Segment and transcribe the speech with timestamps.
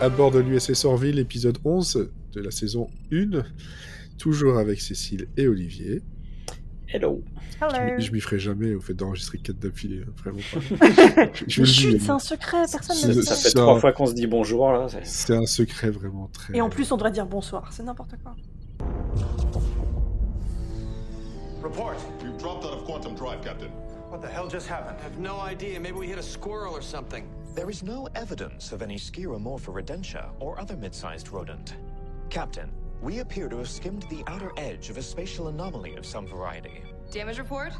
[0.00, 3.42] À bord de l'USS Orville, épisode 11 de la saison 1.
[4.18, 6.02] Toujours avec Cécile et Olivier.
[6.88, 7.22] Hello.
[7.60, 11.26] Je, je m'y ferai jamais au fait d'enregistrer 4 d'affilée, hein, vraiment pas.
[11.46, 13.48] Je, Chut, c'est un secret, personne ne le Ça sait.
[13.50, 14.86] fait trois fois qu'on se dit bonjour là.
[14.88, 16.56] c'est- C'est un secret vraiment très.
[16.56, 18.36] Et en plus, on doit dire bonsoir, c'est n'importe quoi.
[21.62, 21.94] Report.
[22.24, 23.68] You've dropped out of quantum drive, Captain.
[24.10, 24.96] What the hell just happened?
[25.00, 25.78] I have no idea.
[25.80, 27.24] Maybe we hit a squirrel or something.
[27.58, 31.74] There is no evidence of any Skiromorpha or other mid-sized rodent.
[32.30, 32.70] Captain,
[33.02, 36.84] we appear to have skimmed the outer edge of a spatial anomaly of some variety.
[37.10, 37.72] Damage report?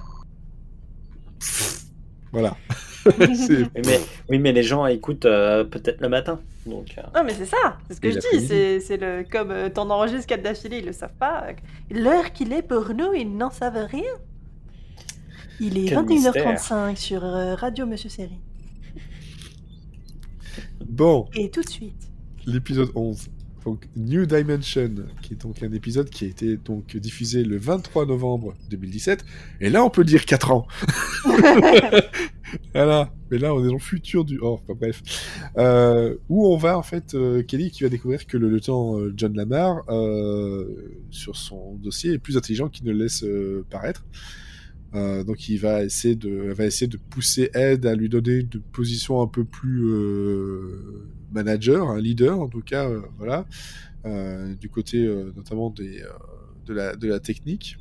[2.32, 2.56] Voilà.
[3.06, 6.40] Oui mais, oui, mais les gens écoutent euh, peut-être le matin.
[6.66, 8.80] Donc, euh, Non, mais c'est ça, c'est ce que Et je dis.
[8.84, 11.46] C'est, le comme euh, t'en enregistres 4 d'affilée, ils le savent pas.
[11.88, 14.12] L'heure qu'il est pour nous, ils n'en savent rien.
[15.60, 18.40] Il est Quel 21h35 sur euh, Radio Monsieur Série.
[20.98, 22.10] Bon, Et tout de suite.
[22.44, 23.28] l'épisode 11.
[23.64, 28.04] Donc, New Dimension, qui est donc un épisode qui a été donc diffusé le 23
[28.04, 29.24] novembre 2017.
[29.60, 30.66] Et là, on peut dire 4 ans.
[32.74, 33.12] voilà.
[33.30, 34.40] Mais là, on est dans le futur du.
[34.42, 35.00] Oh, enfin, bref.
[35.56, 39.14] Euh, où on va, en fait, euh, Kelly qui va découvrir que le lieutenant euh,
[39.16, 43.24] John Lamar, euh, sur son dossier, est plus intelligent qu'il ne le laisse
[43.70, 44.04] paraître.
[44.94, 48.48] Euh, donc il va essayer de va essayer de pousser Ed à lui donner une
[48.72, 53.46] position un peu plus euh, manager, un leader en tout cas, euh, voilà,
[54.58, 57.76] du côté notamment de, la, technique.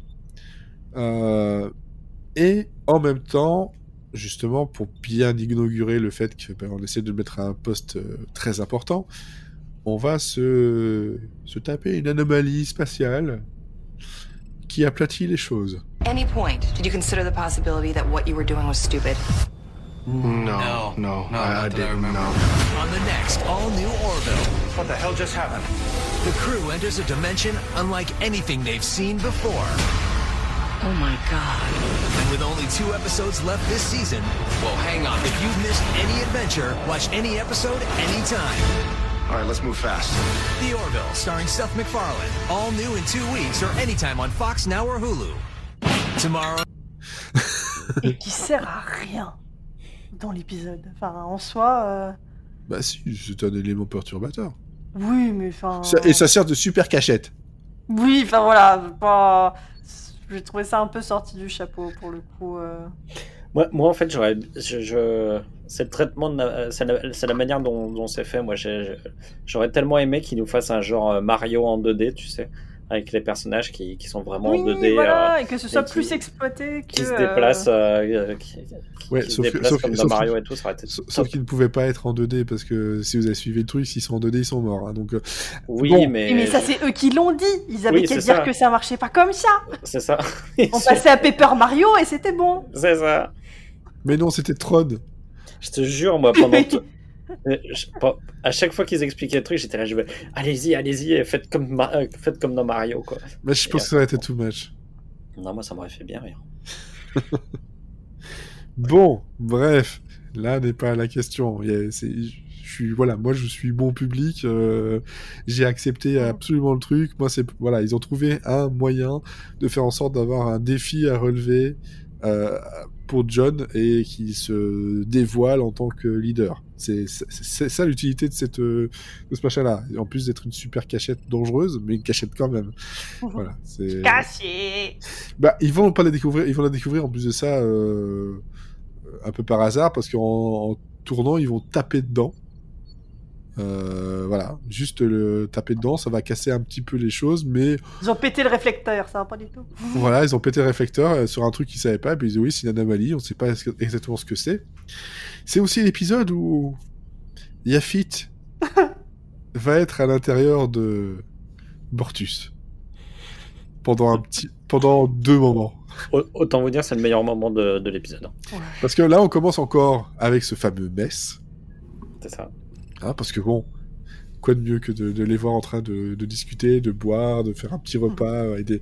[2.35, 3.71] Et en même temps,
[4.13, 7.97] justement, pour bien inaugurer le fait qu'on essaie de le mettre à un poste
[8.33, 9.07] très important,
[9.85, 11.17] on va se
[11.63, 13.41] taper une anomalie spatiale
[14.77, 15.81] qui aplatit les choses.
[16.05, 19.17] Any point, did you consider the possibility that what you were doing was stupid?
[20.05, 22.19] No, no, no, I- I I didn't remember.
[22.19, 22.29] know.
[22.83, 24.45] On the next all new Orville,
[24.77, 25.63] What the hell just happened?
[26.25, 29.67] the crew enters a dimension unlike anything they've seen before.
[30.85, 31.69] Oh my god.
[32.21, 34.21] And with only two episodes left this season,
[34.61, 35.17] Well, hang on.
[35.25, 38.61] if you've missed any adventure, watch any episode anytime.
[39.29, 40.11] All right, let's move fast.
[40.61, 44.85] The Orville, starring Seth MacFarlane, all new in two weeks or anytime on Fox Now
[44.87, 45.33] or Hulu.
[46.19, 46.63] Tomorrow.
[48.03, 49.33] Et qui sert à rien
[50.13, 50.81] dans l'épisode.
[50.95, 52.11] Enfin, en soi, euh,
[52.69, 54.53] Bah si, c'est un élément perturbateur.
[54.95, 55.83] oui, mais enfin.
[55.83, 57.31] Ça- et ça sert de super cachette.
[57.89, 59.53] Oui, enfin voilà, pas.
[60.29, 62.57] J'ai trouvé ça un peu sorti du chapeau pour le coup.
[62.57, 62.85] euh.
[63.57, 66.31] Moi, moi, en fait, j'aurais, je, je- c'est le traitement,
[66.69, 66.85] c'est
[67.27, 68.41] la, manière dont, dont c'est fait.
[68.43, 68.53] Moi,
[69.47, 72.49] j'aurais tellement aimé qu'ils nous fassent un genre euh, Mario en 2D, tu sais,
[72.89, 74.95] avec les personnages qui, qui sont vraiment Oui, en 2D.
[74.99, 76.87] euh, et que ce soit qui- plus exploité que.
[76.87, 78.59] qui se déplacent, euh, qui,
[79.09, 81.27] Ouais, qui se sauf déplacent comme dans sauf Mario et tout, ça aurait été Sauf
[81.27, 83.85] qu'ils ne pouvaient pas être en 2D parce que si vous avez suivi le truc,
[83.87, 84.87] s'ils sont en 2D, ils sont morts.
[84.87, 85.15] hein, donc
[85.67, 86.07] Oui, Bon.
[86.09, 87.43] mais, mais ça, c'est eux qui l'ont dit.
[87.69, 88.39] Ils avaient Oui, qu'à dire ça.
[88.41, 89.49] que ça marchait pas comme ça.
[89.83, 90.17] c'est ça.
[90.59, 92.63] On passait à Paper Mario et c'était bon.
[92.73, 93.33] c'est ça.
[94.07, 94.87] Mais non, c'était Tron.
[95.61, 96.81] Je te jure, moi, pendant tout-
[97.47, 97.87] Euh, je-
[98.43, 101.67] à chaque fois qu'ils expliquaient le truc, j'étais là, je vais, allez-y, allez-y, faites comme,
[101.69, 103.19] Ma- euh, faites comme dans Mario, quoi.
[103.43, 104.73] Mais je Et pense que ça aurait été too much.
[105.37, 106.43] Non, moi, ça m'aurait fait bien rire.
[108.77, 110.01] Bon, bref,
[110.35, 111.61] là n'est pas la question.
[111.63, 111.89] Je
[112.63, 114.45] suis voilà, moi je suis bon public.
[114.45, 114.99] euh,
[115.47, 117.11] J'ai accepté absolument le truc.
[117.19, 119.21] Moi c'est voilà, ils ont trouvé un moyen
[119.59, 121.77] de faire en sorte d'avoir un défi à relever
[122.23, 122.59] euh,
[123.07, 126.61] pour John et qu'il se dévoile en tant que leader.
[126.77, 128.89] C'est ça l'utilité de cette euh,
[129.31, 129.83] de ce machin-là.
[129.97, 132.71] En plus d'être une super cachette dangereuse, mais une cachette quand même.
[133.21, 134.03] Voilà, c'est.
[134.03, 134.97] Cassé.
[135.39, 136.47] Bah, ils vont pas la découvrir.
[136.47, 138.35] Ils vont la découvrir en plus de ça euh,
[139.25, 140.19] un peu par hasard parce qu'en
[140.71, 142.33] en tournant, ils vont taper dedans.
[143.59, 147.77] Euh, voilà, juste le taper dedans, ça va casser un petit peu les choses, mais
[148.03, 149.65] Ils ont pété le réflecteur, ça va pas du tout.
[149.95, 152.27] voilà, ils ont pété le réflecteur euh, sur un truc qu'ils savaient pas, et puis
[152.27, 153.47] ils disent oui, c'est une anomalie, on sait pas
[153.79, 154.63] exactement ce que c'est.
[155.45, 156.77] C'est aussi l'épisode où
[157.65, 158.27] Yafit
[159.55, 161.23] va être à l'intérieur de
[161.91, 162.53] Bortus
[163.83, 165.73] pendant un petit, pendant deux moments.
[166.11, 168.29] Au- Autant vous dire, c'est le meilleur moment de, de l'épisode.
[168.81, 171.39] Parce que là, on commence encore avec ce fameux mess.
[172.21, 172.51] C'est ça.
[173.01, 173.65] Hein, parce que bon,
[174.41, 177.43] quoi de mieux que de, de les voir en train de, de discuter, de boire,
[177.43, 178.81] de faire un petit repas, euh, et des,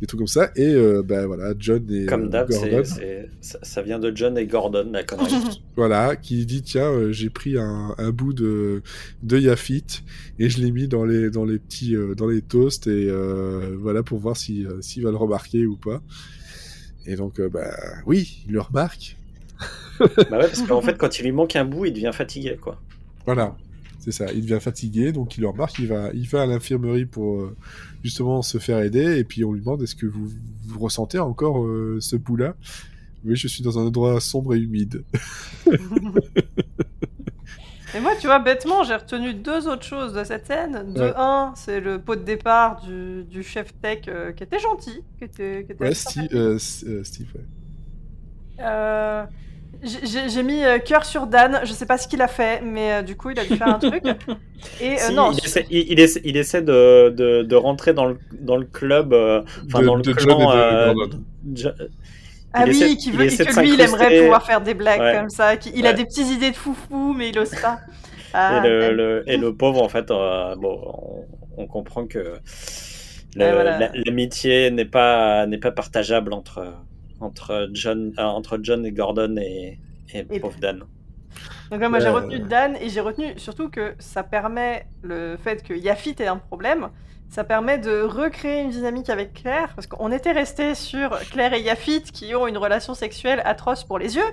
[0.00, 0.50] des trucs comme ça.
[0.56, 3.98] Et euh, ben voilà, John et Comme euh, d'hab, c'est- Gordon, c'est- ça, ça vient
[3.98, 5.34] de John et Gordon, la connerie.
[5.76, 8.82] voilà, qui dit tiens, euh, j'ai pris un, un bout de,
[9.22, 10.02] de Yafit
[10.38, 13.76] et je l'ai mis dans les dans les petits euh, dans les toasts et euh,
[13.78, 16.00] voilà pour voir si euh, s'il va le remarquer ou pas.
[17.06, 17.70] Et donc euh, bah
[18.06, 19.16] oui, il le remarque.
[19.98, 20.06] bah
[20.38, 22.80] ouais, parce qu'en fait, quand il lui manque un bout, il devient fatigué, quoi.
[23.28, 23.54] Voilà.
[23.98, 27.04] C'est ça, il devient fatigué, donc il le remarque, il va, il va à l'infirmerie
[27.04, 27.54] pour euh,
[28.02, 30.30] justement se faire aider, et puis on lui demande est-ce que vous,
[30.66, 32.54] vous ressentez encore euh, ce pouls-là
[33.26, 35.04] Oui, je suis dans un endroit sombre et humide.
[37.94, 40.92] Et moi, tu vois, bêtement, j'ai retenu deux autres choses de cette scène.
[40.94, 41.12] De Ouais.
[41.16, 45.24] un, c'est le pot de départ du, du chef tech euh, qui était gentil, qui
[45.24, 47.44] était, qui était Ouais, Steve, Steve, ouais.
[49.82, 53.02] J'ai- mis euh, cœur sur Dan, je sais pas ce qu'il a fait, mais euh,
[53.02, 54.02] du coup il a dû faire un truc.
[54.80, 57.94] Et euh, Si, non, il, essaie, il, il essaie, il essaie de, de, de rentrer
[57.94, 59.14] dans le, dans le club,
[59.66, 60.50] enfin dans le de clan.
[60.50, 60.56] de
[61.66, 61.72] euh,
[62.52, 65.14] ah oui, essaie- qui veut, que lui il aimerait pouvoir faire des blagues Ouais.
[65.16, 65.56] comme ça.
[65.56, 67.78] qui- il a des petites idées de foufou, mais il ose pas.
[68.34, 68.96] Ah, et, le, Dan.
[68.96, 70.80] le- et le pauvre, en fait, euh, bon,
[71.56, 72.34] on, on comprend que
[73.36, 73.78] voilà.
[73.78, 76.64] la- l'amitié n'est pas, n'est pas partageable entre,
[77.20, 79.78] entre, John, euh, entre John et Gordon et,
[80.12, 80.84] et Et- pauvre Dan.
[81.70, 85.36] Donc là, moi j'ai Euh, retenu Dan et j'ai retenu surtout que ça permet le
[85.36, 86.88] fait que Yafit ait un problème.
[87.28, 91.60] Ça permet de recréer une dynamique avec Claire, parce qu'on était resté sur Claire et
[91.60, 94.24] Yafit qui ont une relation sexuelle atroce pour les yeux.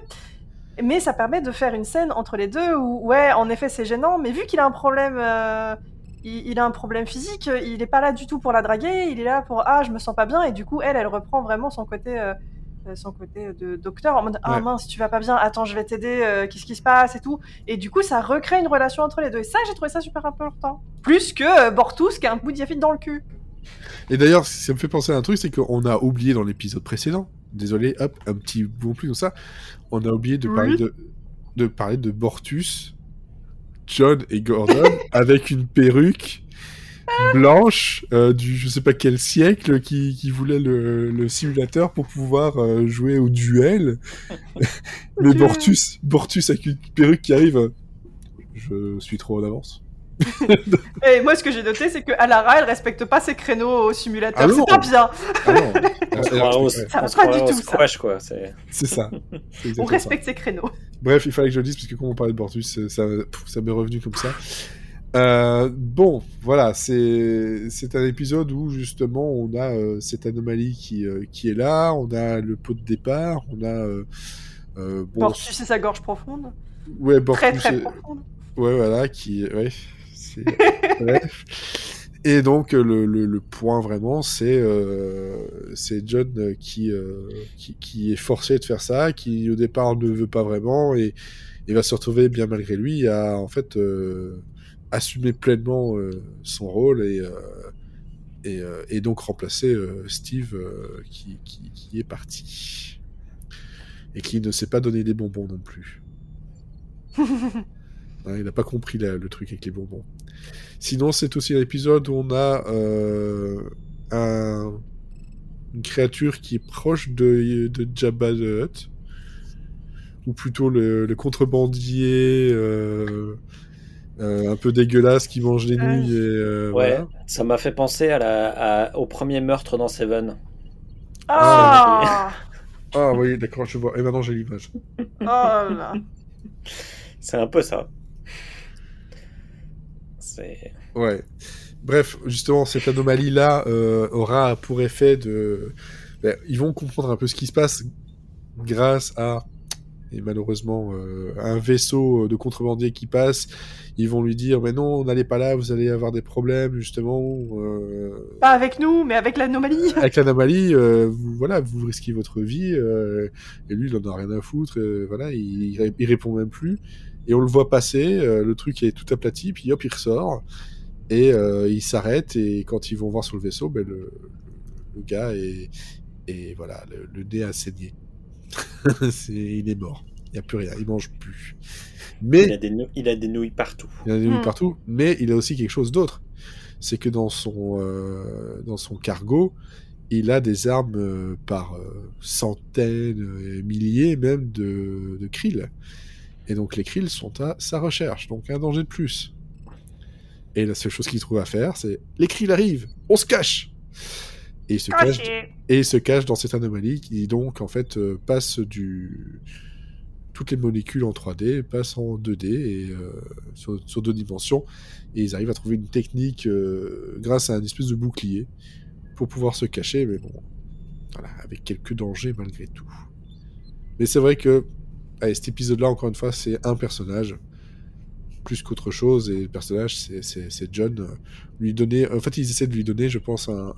[0.81, 3.85] Mais ça permet de faire une scène entre les deux où, ouais, en effet, c'est
[3.85, 5.75] gênant, mais vu qu'il a un problème, euh,
[6.23, 9.07] il, il a un problème physique, il est pas là du tout pour la draguer,
[9.11, 11.07] il est là pour ah, je me sens pas bien, et du coup, elle, elle
[11.07, 12.33] reprend vraiment son côté, euh,
[12.93, 14.61] son côté de docteur en mode ah Ouais.
[14.61, 17.19] mince, tu vas pas bien, attends, je vais t'aider, euh, qu'est-ce qui se passe et
[17.19, 19.39] tout, et du coup, ça recrée une relation entre les deux.
[19.39, 20.83] Et ça, j'ai trouvé ça super important.
[21.01, 23.23] Plus que euh, Bortus qui a un bout de Yafit dans le cul.
[24.11, 26.83] Et d'ailleurs, ça me fait penser à un truc, c'est qu'on a oublié dans l'épisode
[26.83, 29.33] précédent, désolé, hop, un petit bon plus comme ça,
[29.91, 30.55] on a oublié de Oui.
[30.55, 30.93] parler de,
[31.55, 32.95] de parler de Bortus,
[33.87, 36.43] John et Gordon avec une perruque
[37.33, 42.07] blanche euh, du je sais pas quel siècle qui, qui voulait le, le simulateur pour
[42.07, 43.97] pouvoir euh, jouer au duel.
[45.19, 45.33] Mais.
[45.33, 47.73] Bortus, Bortus avec une perruque qui arrive, euh,
[48.53, 49.81] je suis trop en avance.
[51.05, 53.93] Et moi, ce que j'ai noté, c'est que Alara, elle respecte pas ses créneaux au
[53.93, 54.47] simulateur.
[54.49, 55.09] Ah c'est pas bien.
[55.45, 57.63] Ah non, On se croirait pas du tout, ça.
[57.63, 58.17] squash, quoi.
[58.19, 58.53] C'est...
[58.87, 59.11] ça.
[59.77, 59.91] On ça.
[59.91, 60.69] respecte ses créneaux.
[61.01, 63.03] Bref, il fallait que je le dise parce que quand on parlait de Bortus, ça,
[63.45, 64.29] ça m'est revenu comme ça.
[65.15, 71.23] Euh, bon, voilà, c'est un épisode où justement on a euh, cette anomalie qui euh,
[71.31, 74.03] qui est là, on a le pot de départ, on a euh,
[74.75, 76.51] bon, Bortus et sa gorge profonde.
[76.99, 78.19] ouais Bortus, Très très euh, profonde.
[78.57, 79.69] ouais voilà qui ouais.
[82.25, 84.61] Et donc le, le, le point vraiment c'est
[85.75, 86.91] c'est John qui,
[87.55, 91.13] qui qui est forcé de faire ça, qui au départ ne veut pas vraiment et
[91.67, 93.77] il va se retrouver bien malgré lui à en fait
[94.91, 96.11] assumer pleinement euh,
[96.43, 97.31] son rôle et euh,
[98.43, 99.75] et, euh, et donc remplacer
[100.07, 100.55] Steve
[101.09, 102.99] qui, qui qui est parti
[104.15, 106.01] et qui ne s'est pas donné des bonbons non plus.
[108.27, 110.03] Hein, il n'a pas compris la- le truc avec les bonbons.
[110.79, 113.69] Sinon, c'est aussi l'épisode où on a euh,
[114.11, 114.81] un-
[115.75, 118.89] une créature qui est proche de, de Jabba the Hutt,
[120.25, 123.35] ou plutôt le, le contrebandier euh,
[124.19, 126.15] euh, un peu dégueulasse qui mange des nouilles.
[126.15, 127.07] Et, euh, Ouais, voilà.
[127.27, 130.37] ça m'a fait penser à la, à- au premier meurtre dans Seven.
[131.27, 132.31] Ah
[132.93, 133.97] Ah oui, d'accord, je vois.
[133.97, 134.71] Et maintenant j'ai l'image.
[134.99, 135.93] Oh là.
[137.19, 137.87] C'est un peu ça.
[140.19, 140.73] C'est...
[140.95, 141.23] Ouais.
[141.83, 145.73] Bref, justement, cette anomalie-là euh, aura pour effet de...
[146.23, 147.83] ben, ils vont comprendre un peu ce qui se passe
[148.57, 149.43] grâce à,
[150.11, 153.47] et malheureusement, euh, un vaisseau de contrebandier qui passe.
[153.97, 157.21] Ils vont lui dire, mais non, n'allez pas là, vous allez avoir des problèmes, justement.
[157.57, 159.93] euh, Pas avec nous, mais avec l'anomalie.
[159.95, 162.73] avec l'anomalie, euh, vous, voilà, vous risquez votre vie.
[162.73, 163.29] euh,
[163.69, 164.79] et lui, il en a rien à foutre.
[164.79, 166.77] euh, voilà, il, il, ré- il répond même plus.
[167.27, 168.19] Et on le voit passer.
[168.19, 169.53] euh, le truc est tout aplati.
[169.53, 170.43] Puis hop, il ressort.
[171.09, 172.35] Et euh, il s'arrête.
[172.35, 174.11] Et quand ils vont voir sur le vaisseau, ben, le,
[174.95, 175.69] le gars est,
[176.27, 177.93] et voilà, le, le nez a saigné.
[179.29, 180.05] il est mort.
[180.27, 180.71] Il n'y a plus rien.
[180.79, 181.55] Il mange plus.
[182.21, 183.89] Mais Il, a des nou- il a des nouilles partout.
[184.05, 184.41] il a des nouilles Hmm.
[184.43, 186.21] partout, mais il a aussi quelque chose d'autre.
[186.79, 189.53] C'est que dans son, euh, dans son cargo,
[190.11, 195.69] il a des armes euh, par euh, centaines, et milliers même de, de krill.
[196.47, 199.33] Et donc les krill sont à sa recherche, donc un danger de plus.
[200.55, 203.71] Et la seule chose qu'il trouve à faire, c'est les krill arrivent, on se cache.
[204.69, 205.19] Et il se cache,
[205.69, 209.39] et il se cache dans cette anomalie qui donc en fait euh, passe du
[210.33, 213.11] toutes les molécules en 3D passent en 2D et euh,
[213.53, 214.65] sur, sur deux dimensions
[215.15, 218.47] et ils arrivent à trouver une technique euh, grâce à un espèce de bouclier
[219.15, 220.31] pour pouvoir se cacher mais bon
[221.13, 222.89] voilà avec quelques dangers malgré tout.
[223.99, 224.65] Mais c'est vrai que
[225.21, 227.35] allez, cet épisode là encore une fois c'est un personnage
[228.43, 231.07] plus qu'autre chose et le personnage c'est- John
[231.59, 233.73] lui donner en fait ils essaient de lui donner je pense un,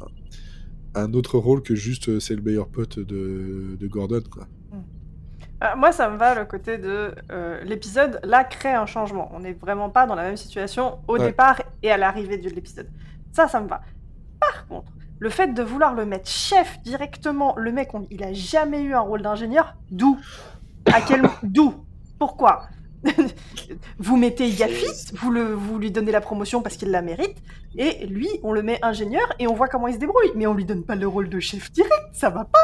[1.00, 4.48] un autre rôle que juste euh, c'est le meilleur pote de, de Gordon quoi
[5.64, 9.32] Euh, moi, ça me va le côté de euh, l'épisode, là, crée un changement.
[9.34, 11.26] On n'est vraiment pas dans la même situation au Ouais.
[11.26, 12.88] départ et à l'arrivée de l'épisode.
[13.32, 13.82] Ça, ça me va.
[14.40, 18.34] Par contre, le fait de vouloir le mettre chef directement, le mec, on- il a
[18.34, 20.20] jamais eu un rôle d'ingénieur, d'où?
[20.86, 21.74] À quel D'où?
[22.20, 22.68] Pourquoi?
[24.00, 27.36] Vous mettez Yafit, vous, le, vous lui donnez la promotion parce qu'il la mérite,
[27.78, 30.32] et lui, on le met ingénieur et on voit comment il se débrouille.
[30.36, 32.60] Mais on lui donne pas le rôle de chef direct, ça va pas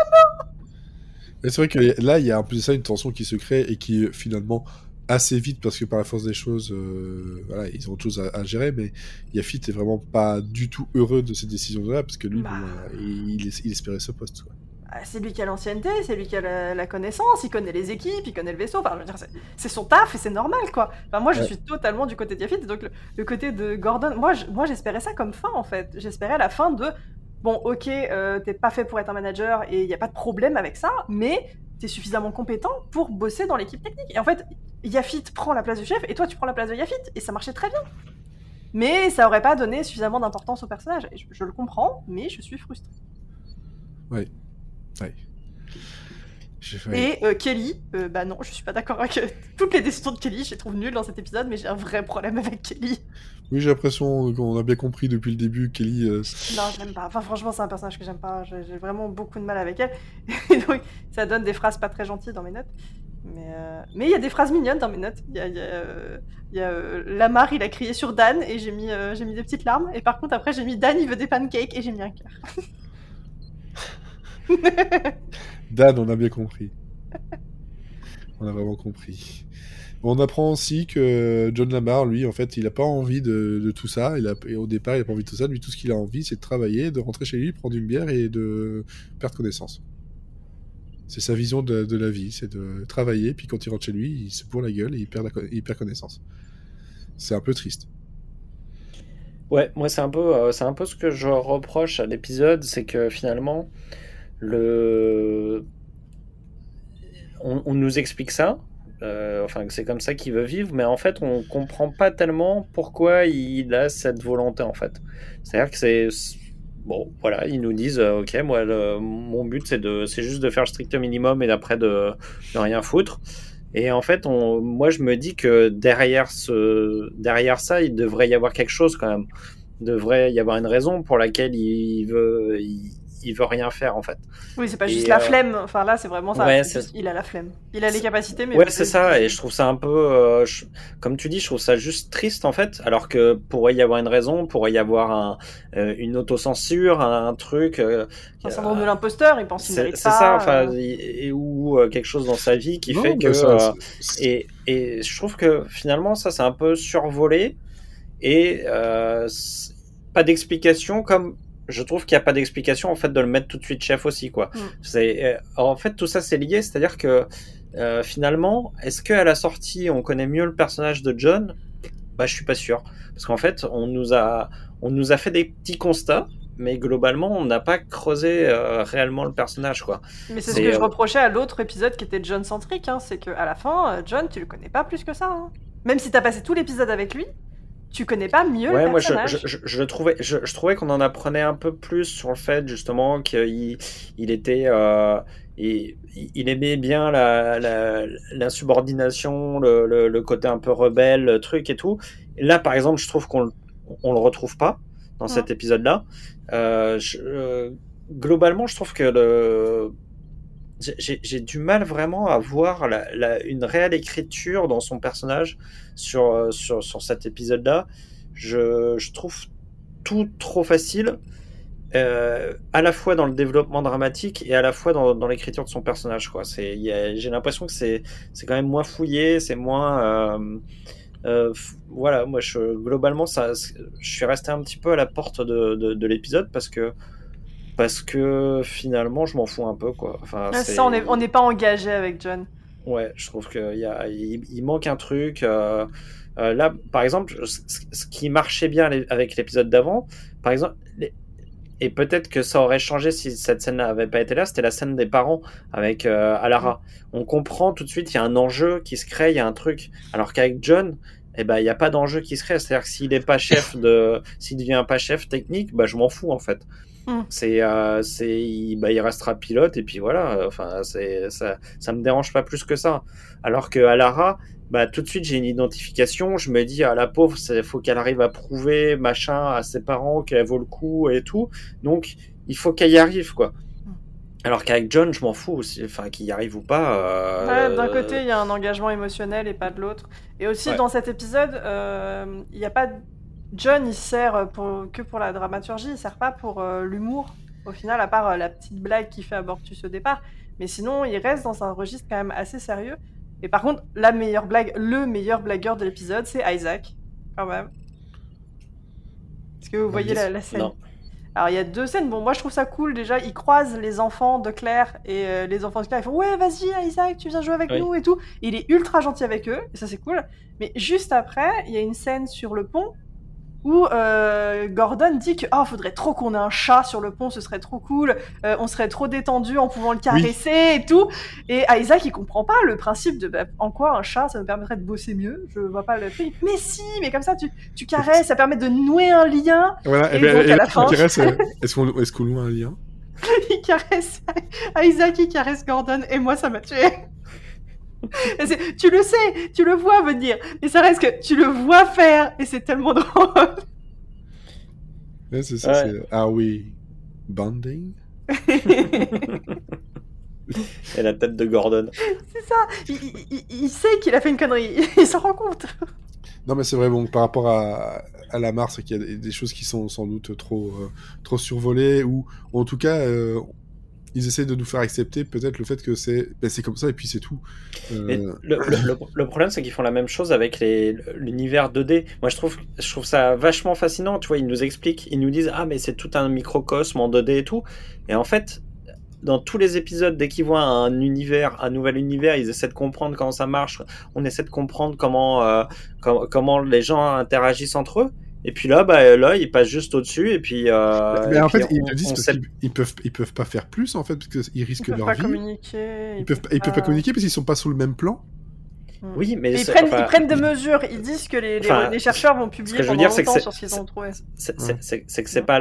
[1.44, 3.26] Et c'est vrai que là, il y a en plus de ça une tension qui
[3.26, 4.64] se crée et qui finalement
[5.10, 8.20] assez vite parce que par la force des choses, euh, voilà, ils ont autre chose
[8.22, 8.72] à, à gérer.
[8.72, 8.94] Mais
[9.34, 12.52] Yafit est vraiment pas du tout heureux de cette décision-là parce que lui, Bah.
[12.62, 14.44] bon, il, il- il espérait ce poste.
[14.44, 14.54] Quoi.
[14.96, 17.72] Ah, C'est lui qui a l'ancienneté, c'est lui qui a la, la connaissance, il connaît
[17.72, 18.80] les équipes, il connaît le vaisseau.
[18.80, 19.16] Enfin, je veux dire,
[19.58, 20.92] c'est- son taf et c'est normal, quoi.
[21.08, 21.46] Enfin, moi, je Ouais.
[21.48, 22.60] suis totalement du côté de Yafit.
[22.68, 25.90] Donc, le, le côté de Gordon, moi, je- moi, j'espérais ça comme fin, en fait.
[25.96, 26.86] J'espérais la fin de
[27.42, 30.08] bon, ok, euh, t'es pas fait pour être un manager et il y a pas
[30.08, 34.14] de problème avec ça, mais t'es suffisamment compétent pour bosser dans l'équipe technique.
[34.16, 34.46] Et en fait,
[34.84, 37.20] Yafit prend la place du chef et toi, tu prends la place de Yafit et
[37.20, 37.82] ça marchait très bien.
[38.74, 41.08] Mais ça aurait pas donné suffisamment d'importance au personnage.
[41.16, 42.90] Je, je le comprends, mais je suis frustrée.
[44.12, 44.28] Ouais.
[45.04, 45.14] Ouais.
[46.94, 50.12] Et euh, Kelly, euh, bah non, je suis pas d'accord avec euh, toutes les décisions
[50.12, 52.62] de Kelly, je les trouve nulles dans cet épisode, mais j'ai un vrai problème avec
[52.62, 53.00] Kelly.
[53.52, 56.08] Oui, j'ai l'impression qu'on a bien compris depuis le début, Kelly.
[56.10, 56.24] euh,
[56.56, 57.06] Non, je l'aime pas.
[57.06, 58.44] Enfin, franchement, c'est un personnage que j'aime pas.
[58.46, 59.92] J'ai vraiment beaucoup de mal avec elle.
[60.50, 60.82] Et donc,
[61.12, 62.66] ça donne des phrases pas très gentilles dans mes notes.
[63.26, 65.18] Mais euh, il y a des phrases mignonnes dans mes notes.
[65.30, 66.18] Il y a, y a, euh,
[66.54, 69.44] y a, euh, Lamar, il a crié sur Dan et j'ai mis, j'ai mis des
[69.44, 69.92] petites larmes.
[69.94, 72.10] Et par contre, après, j'ai mis Dan, il veut des pancakes et j'ai mis un
[72.12, 72.32] cœur.
[75.72, 76.72] Dan, on a bien compris.
[78.40, 79.46] on a vraiment compris.
[80.06, 83.88] On apprend aussi que John Lamar, lui, en fait, il a pas envie de, tout
[83.88, 84.20] ça.
[84.20, 85.48] Il et au départ, il a pas envie de tout ça.
[85.48, 87.88] Lui, tout ce qu'il a envie, c'est de travailler, de rentrer chez lui, prendre une
[87.88, 88.84] bière et de
[89.20, 89.82] perdre connaissance.
[91.08, 94.24] C'est sa vision de, la vie, c'est de travailler, puis quand il rentre chez lui,
[94.26, 96.22] il se bourre la gueule et il perd connaissance.
[97.18, 97.88] C'est un peu triste.
[99.52, 102.64] Ouais, moi c'est un peu, euh, c'est un peu ce que je reproche à l'épisode,
[102.64, 103.70] c'est que finalement
[107.42, 108.58] on, nous explique ça,
[109.02, 112.68] euh, enfin c'est comme ça qu'il veut vivre, mais en fait on comprend pas tellement
[112.74, 115.02] pourquoi il a cette volonté en fait.
[115.44, 116.08] C'est-à-dire que c'est
[116.86, 120.42] bon, voilà, ils nous disent, euh, ok, moi le- mon but c'est de, c'est juste
[120.42, 122.12] de faire le strict minimum et d'après de,
[122.54, 123.20] de rien foutre.
[123.75, 128.36] Et en fait, moi, je me dis que derrière, ce, derrière ça, il devrait y
[128.36, 129.25] avoir quelque chose quand même.
[129.82, 132.60] Il devrait y avoir une raison pour laquelle il veut,
[133.24, 134.18] il veut rien faire en fait.
[134.58, 135.58] Oui, c'est pas Et, juste la euh, flemme.
[135.63, 136.46] Enfin, là, c'est vraiment ça.
[136.46, 137.50] ouais, c'est c'est- juste, il a la flemme.
[137.74, 138.56] Il a les capacités, mais.
[138.56, 139.20] Ouais, c'est ça.
[139.20, 140.65] Et je trouve ça un peu, euh, je-
[141.00, 142.82] comme tu dis, je trouve ça juste triste en fait.
[142.86, 145.38] Alors que pourrait y avoir une raison, pourrait y avoir un,
[145.75, 147.80] euh, une autocensure, un, un truc.
[147.80, 148.06] euh,
[148.46, 150.20] Un syndrome de l'imposteur, il pense qu'il c'est mérite c'est pas.
[150.20, 153.18] ça, enfin, euh, et, et- ou euh, quelque chose dans sa vie qui Non, fait
[153.18, 153.32] que.
[153.34, 157.56] ça, euh, c'est- et, et je trouve que finalement, ça, c'est un peu survolé.
[158.22, 159.74] Et euh, c'est-
[160.13, 161.36] pas d'explication, comme
[161.67, 163.84] je trouve qu'il n'y a pas d'explication en fait de le mettre tout de suite
[163.84, 164.32] chef aussi.
[164.32, 164.51] quoi.
[164.53, 164.60] Mm.
[164.82, 166.62] C'est, euh, en fait, tout ça, c'est lié.
[166.62, 167.25] C'est-à-dire que
[167.75, 171.55] euh, finalement, est-ce qu'à la sortie, on connaît mieux le personnage de John?
[172.17, 172.84] Bah, Je suis pas sûr.
[173.13, 174.50] Parce qu'en fait, on nous, a,
[174.82, 176.27] on nous a fait des petits constats.
[176.55, 180.01] Mais globalement, on n'a pas creusé euh, réellement le personnage, quoi.
[180.29, 183.17] Mais c'est ce que je reprochais à l'autre épisode qui était John centrique, hein, c'est
[183.17, 185.29] que à la fin, John, tu le connais pas plus que ça.
[185.32, 185.51] hein.
[185.84, 187.25] Même si t'as passé tout l'épisode avec lui,
[187.94, 189.40] tu connais pas mieux Ouais, le moi je, personnage.
[189.44, 192.36] je, je, je trouvais, je, je trouvais qu'on en apprenait un peu plus sur le
[192.36, 193.78] fait justement qu'il
[194.18, 195.20] il était, euh,
[195.58, 195.98] il,
[196.36, 201.70] il aimait bien la, la, l'insubordination, le, le, le côté un peu rebelle, le truc
[201.70, 202.00] et tout.
[202.38, 203.52] Là, par exemple, je trouve qu'on
[204.04, 204.80] on le retrouve pas
[205.20, 206.06] dans cet épisode-là.
[206.54, 207.72] Euh, euh,
[208.12, 209.92] globalement, je trouve que le
[210.98, 212.88] j'ai- du mal vraiment à voir
[213.46, 215.58] une réelle écriture dans son personnage
[215.96, 217.88] sur, euh, sur, cet épisode-là.
[218.34, 219.36] Je, trouve
[220.04, 221.18] tout trop facile,
[221.96, 225.70] euh, à la fois dans le développement dramatique et à la fois dans, l'écriture de
[225.70, 226.32] son personnage.
[226.58, 228.04] J'ai l'impression que c'est
[228.46, 230.40] quand même moins fouillé, c'est moins...
[231.25, 231.54] euh,
[231.90, 232.42] voilà, moi
[232.75, 233.54] globalement, je
[234.02, 236.94] suis resté un petit peu à la porte de l'épisode parce que
[237.77, 240.20] parce que finalement je m'en fous un peu quoi.
[240.22, 242.46] Enfin, Ah, ça, on n'est on pas engagé avec John.
[242.86, 245.44] Ouais, je trouve qu'il y a, il, il manque un truc.
[245.44, 245.86] euh,
[246.38, 247.62] euh, là, par exemple, ce,
[247.92, 250.08] ce qui marchait bien les- avec l'épisode d'avant,
[250.42, 251.13] par exemple, les-
[251.82, 254.72] et peut-être que ça aurait changé si cette scène n'avait pas été là, c'était la
[254.72, 255.42] scène des parents
[255.74, 256.82] avec euh, Alara.
[257.13, 259.39] On comprend tout de suite, il y a un enjeu qui se crée, il y
[259.39, 259.92] a un truc.
[260.13, 260.98] Alors qu'avec John,
[261.38, 262.60] eh ben il n'y a pas d'enjeu qui se crée.
[262.60, 266.10] C'est-à-dire que s'il n'est pas chef de, s'il devient pas chef technique, bah je m'en
[266.10, 266.60] fous en fait.
[267.08, 267.22] Mm.
[267.30, 270.46] C'est, euh, c'est, il, bah, il restera pilote et puis voilà.
[270.48, 273.04] Enfin, c'est, ça, ça me dérange pas plus que ça.
[273.44, 274.38] Alors que à Lara,
[274.72, 276.38] bah tout de suite j'ai une identification.
[276.38, 279.82] Je me dis à la pauvre, il faut qu'elle arrive à prouver machin à ses
[279.82, 281.50] parents qu'elle vaut le coup et tout.
[281.84, 282.16] Donc
[282.48, 283.54] il faut qu'elle y arrive quoi.
[284.46, 285.82] Alors qu'avec John, je m'en fous, aussi.
[285.86, 286.98] enfin qu'il y arrive ou pas.
[286.98, 290.10] euh, Ouais, D'un côté, il y a un engagement émotionnel et pas de l'autre.
[290.40, 290.76] Et aussi, Ouais.
[290.76, 292.90] dans cet épisode, euh, il y a pas.
[293.54, 294.92] John, il sert pour...
[294.92, 297.34] que pour la dramaturgie, il sert pas pour euh, l'humour.
[297.66, 300.22] Au final, à part euh, la petite blague qu'il fait à Bortus au départ.
[300.60, 302.98] Mais sinon, il reste dans un registre quand même assez sérieux.
[303.42, 306.96] Et par contre, la meilleure blague, le meilleur blagueur de l'épisode, c'est Isaac,
[307.38, 307.70] quand même.
[309.62, 310.60] Est-ce que vous voyez la, la scène?
[310.60, 310.76] Non.
[311.36, 312.10] alors il y a deux scènes.
[312.10, 312.94] Bon, moi je trouve ça cool.
[312.94, 316.02] Déjà, ils croisent les enfants de Claire et euh, les enfants de Claire.
[316.02, 317.80] Ils font ouais, vas-y, Isaac, tu viens jouer avec Oui.
[317.80, 318.18] nous et tout.
[318.42, 320.22] Il est ultra gentil avec eux et ça c'est cool.
[320.60, 322.94] Mais juste après, il y a une scène sur le pont
[323.63, 327.29] où euh, Gordon dit que oh, faudrait trop qu'on ait un chat sur le pont,
[327.29, 328.15] ce serait trop cool.
[328.46, 331.08] Euh, on serait trop détendu en pouvant le caresser et tout.
[331.50, 334.46] Et Isaac il comprend pas le principe de bah, en quoi un chat ça me
[334.46, 335.46] permettrait de bosser mieux?
[335.53, 336.34] Je vois pas le truc.
[336.43, 339.75] Mais si, mais comme ça tu tu caresses, ça permet de nouer un lien.
[339.86, 342.39] Voilà, Et et, donc, et à là, la fin- euh, Est-ce qu'on est qu'on loue
[342.39, 342.74] un lien?
[343.50, 344.22] Il caresse
[344.82, 346.75] Isaac, il caresse Gordon, et moi ça m'a tué.
[348.78, 352.34] Tu le sais, tu le vois venir, mais ça reste que tu le vois faire,
[352.40, 353.56] et c'est tellement drôle.
[355.32, 355.92] Ouais, C'est ça, Ouais.
[356.10, 356.62] c'est Are we
[357.30, 357.94] bonding?
[360.98, 361.90] Et la tête de Gordon.
[361.94, 362.56] c'est ça,
[362.90, 365.66] il, il- il- il sait qu'il a fait une connerie, il s'en rend compte.
[366.48, 369.06] Non, mais c'est vrai, bon, par rapport à, à la Mars, c'est qu'il y a
[369.06, 370.90] des- des choses qui sont sans doute trop, euh,
[371.24, 373.39] trop survolées, ou en tout cas, euh,
[374.15, 376.93] ils essaient de nous faire accepter peut-être le fait que c'est ben, comme ça et
[376.93, 377.39] puis c'est tout.
[377.91, 380.63] Euh, le, problème, c'est qu'ils font la même chose avec
[381.15, 382.06] l'univers 2D.
[382.21, 384.19] Moi, je trouve, je trouve ça vachement fascinant.
[384.19, 387.10] Tu vois, ils nous expliquent, ils nous disent Ah, mais c'est tout un microcosme en
[387.10, 387.63] 2D et tout.
[388.08, 388.62] Et en fait,
[389.23, 392.73] dans tous les épisodes, dès qu'ils voient un univers, un nouvel univers, ils essaient de
[392.73, 393.82] comprendre comment ça marche.
[394.15, 395.63] On essaie de comprendre comment, euh,
[396.02, 398.12] com- comment les gens interagissent entre eux.
[398.45, 400.32] Et puis là, bah, là, ils passent juste au-dessus.
[400.32, 400.69] Et puis.
[400.69, 402.93] euh, mais et en puis fait, ils on- te disent parce sait- qu'ils ils peuvent,
[403.06, 405.21] ils peuvent pas faire plus en fait, parce qu'ils Ils risquent peuvent leur pas vie.
[405.21, 406.17] communiquer.
[406.19, 408.21] Ils peuvent, ils peuvent pas communiquer parce qu'ils sont pas sous le même plan.
[409.17, 411.89] Oui, mais ils, prennent, enfin, ils prennent des mesures, ils disent que les, les- Enfin,
[411.89, 413.60] les chercheurs vont ce publier que je veux pendant dire, que longtemps c'est- sur ce
[413.60, 414.12] qu'ils ont trouvé.
[414.36, 414.53] c'est
[415.23, 415.60] que c'est pas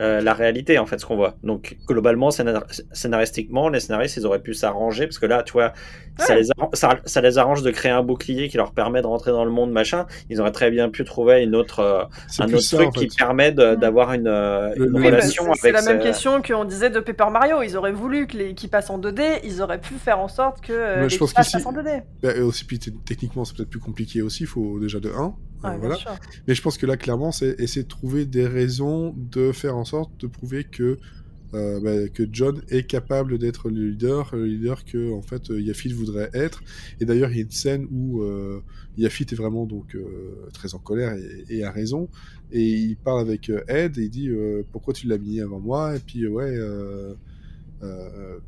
[0.00, 1.36] euh, la réalité en fait ce qu'on voit.
[1.42, 5.72] Donc globalement scénar- scénaristiquement les scénaristes ils auraient pu s'arranger parce que là tu vois
[6.18, 9.06] ça, les arrange, ça, ça les arrange de créer un bouclier qui leur permet de
[9.06, 10.06] rentrer dans le monde machin.
[10.30, 12.02] Ils auraient très bien pu trouver une autre euh,
[12.40, 13.06] un autre ça, truc en fait.
[13.06, 16.90] qui permet d'avoir une, euh, une Oui, bah, relation c'est- la même question qu'on disait
[16.90, 17.62] de Paper Mario.
[17.62, 20.60] Ils auraient voulu que les- qu'ils passent en 2D, ils auraient pu faire en sorte
[20.60, 22.02] que euh, Mais je pense l'équipage qu'ici- passe en 2D.
[22.22, 24.42] Bah, et aussi, puis techniquement, c'est peut-être plus compliqué aussi.
[24.42, 25.34] Il faut déjà de 1.
[25.64, 25.94] Ouais, bien voilà.
[25.96, 26.12] sûr.
[26.46, 29.84] Mais je pense que là, clairement, c'est essayer de trouver des raisons de faire en
[29.84, 30.98] sorte de prouver que,
[31.54, 35.60] euh, bah, que John est capable d'être le leader, le leader que en fait euh,
[35.60, 36.62] Yafit voudrait être.
[37.00, 38.60] Et d'ailleurs, il y a une scène où euh,
[38.96, 42.08] Yafit est vraiment donc euh, très en colère et, et a raison.
[42.52, 45.60] Et il parle avec euh, Ed et il dit euh, pourquoi tu l'as mis avant
[45.60, 45.96] moi?
[45.96, 47.14] Et puis euh, ouais, euh,
[47.82, 48.38] euh,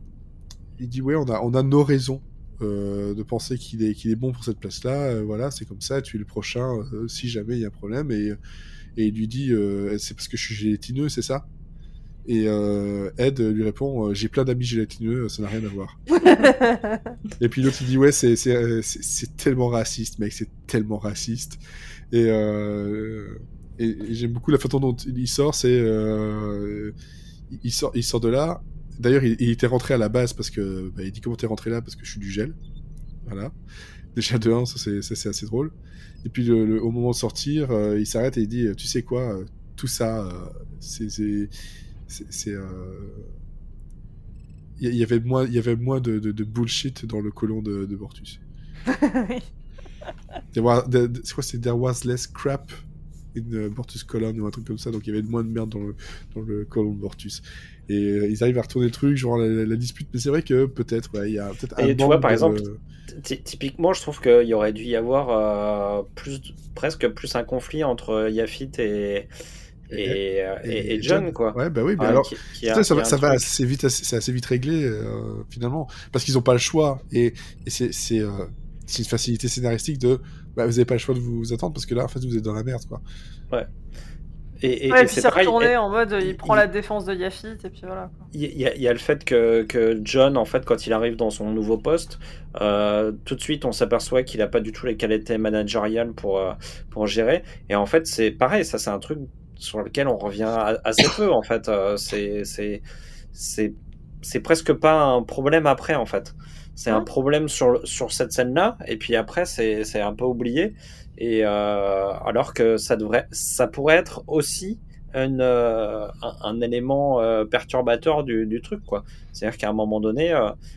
[0.78, 2.20] il dit ouais, on a on a nos raisons.
[2.62, 5.80] Euh, de penser qu'il est, qu'il est bon pour cette place-là, euh, voilà, c'est comme
[5.80, 8.10] ça, tu es le prochain euh, si jamais il y a un problème.
[8.10, 8.32] Et,
[8.96, 9.52] et il lui dit,
[9.98, 11.46] c'est parce que je suis gélatineux, c'est ça?
[12.26, 15.98] Et euh, Ed lui répond, j'ai plein d'amis gélatineux, ça n'a rien à voir.
[17.40, 20.98] et puis l'autre il dit, ouais, c'est, c'est, c'est, c'est tellement raciste, mec, c'est tellement
[20.98, 21.58] raciste.
[22.12, 23.38] Et, euh,
[23.78, 26.92] et, et j'aime beaucoup la façon dont il sort, c'est, euh,
[27.64, 28.62] il sort, il sort de là.
[29.00, 31.46] D'ailleurs, il, il était rentré à la base parce que, bah, il dit comment t'es
[31.46, 31.80] rentré là?
[31.82, 32.54] Parce que je suis du gel.
[33.26, 33.52] Voilà.
[34.16, 35.72] Déjà de 1, ça c'est, assez drôle.
[36.24, 38.86] Et puis le, le- au moment de sortir, euh, il s'arrête et il dit, tu
[38.86, 39.44] sais quoi, euh,
[39.76, 40.48] tout ça, euh,
[40.80, 41.08] c'est,
[44.80, 47.62] il y, avait moins, il y avait moins de, de, de bullshit dans le colon
[47.62, 48.40] de, de Bortus.
[50.52, 50.84] C'est quoi,
[51.42, 52.72] c'est there was less crap?
[53.36, 55.48] In uh, Bortus colon ou un truc comme ça, donc il y avait moins de
[55.48, 55.94] merde dans le,
[56.34, 57.42] dans le colon de Bortus.
[57.88, 60.28] Et euh, ils arrivent à retourner le truc, genre la, la- la dispute, mais c'est
[60.28, 62.60] vrai que peut-être, ouais, il y a peut-être un Et tu vois, par de- exemple,
[63.24, 66.40] Ty- Typiquement, je trouve qu'il y aurait dû y avoir euh, plus,
[66.76, 69.26] presque plus un conflit entre Yafit et,
[69.90, 71.56] et, et- et John, quoi.
[71.56, 74.16] Ouais, bah oui, mais alors, qui- qui a- putain, ça, va, ça assez vite, c'est
[74.16, 77.34] assez vite réglé euh, finalement, parce qu'ils n'ont pas le choix et,
[77.66, 78.30] c'est c'est euh,
[78.86, 80.20] c'est une facilité scénaristique de,
[80.56, 82.36] bah, vous n'avez pas le choix de vous attendre parce que là, en fait, vous
[82.36, 83.00] êtes dans la merde, quoi.
[84.62, 86.66] Et, et, Ouais, et et puis c'est retourné et- en mode il, prend il- la
[86.66, 88.10] défense de Yafit et puis voilà.
[88.18, 88.26] quoi.
[88.34, 90.92] Il y, a- il y a le fait que, que John, en fait, quand il
[90.92, 92.18] arrive dans son nouveau poste,
[92.60, 96.38] euh, tout de suite, on s'aperçoit qu'il n'a pas du tout les qualités managériales pour,
[96.38, 96.52] euh,
[96.90, 97.42] pour gérer.
[97.70, 99.18] Et en fait, c'est pareil, ça, c'est un truc
[99.56, 101.68] sur lequel on revient assez peu, en fait.
[101.70, 102.82] Euh, c'est, c'est,
[103.32, 103.72] c'est,
[104.20, 106.34] c'est presque pas un problème après, en fait.
[106.80, 107.04] C'est un Mhm.
[107.04, 110.72] problème sur, sur cette scène-là, et puis après, c'est, un peu oublié.
[111.18, 114.80] Et euh, alors que ça devrait, ça pourrait être aussi
[115.12, 119.04] une, euh, un, un élément euh, perturbateur du, du truc, quoi.
[119.30, 120.32] C'est-à-dire qu'à un moment donné,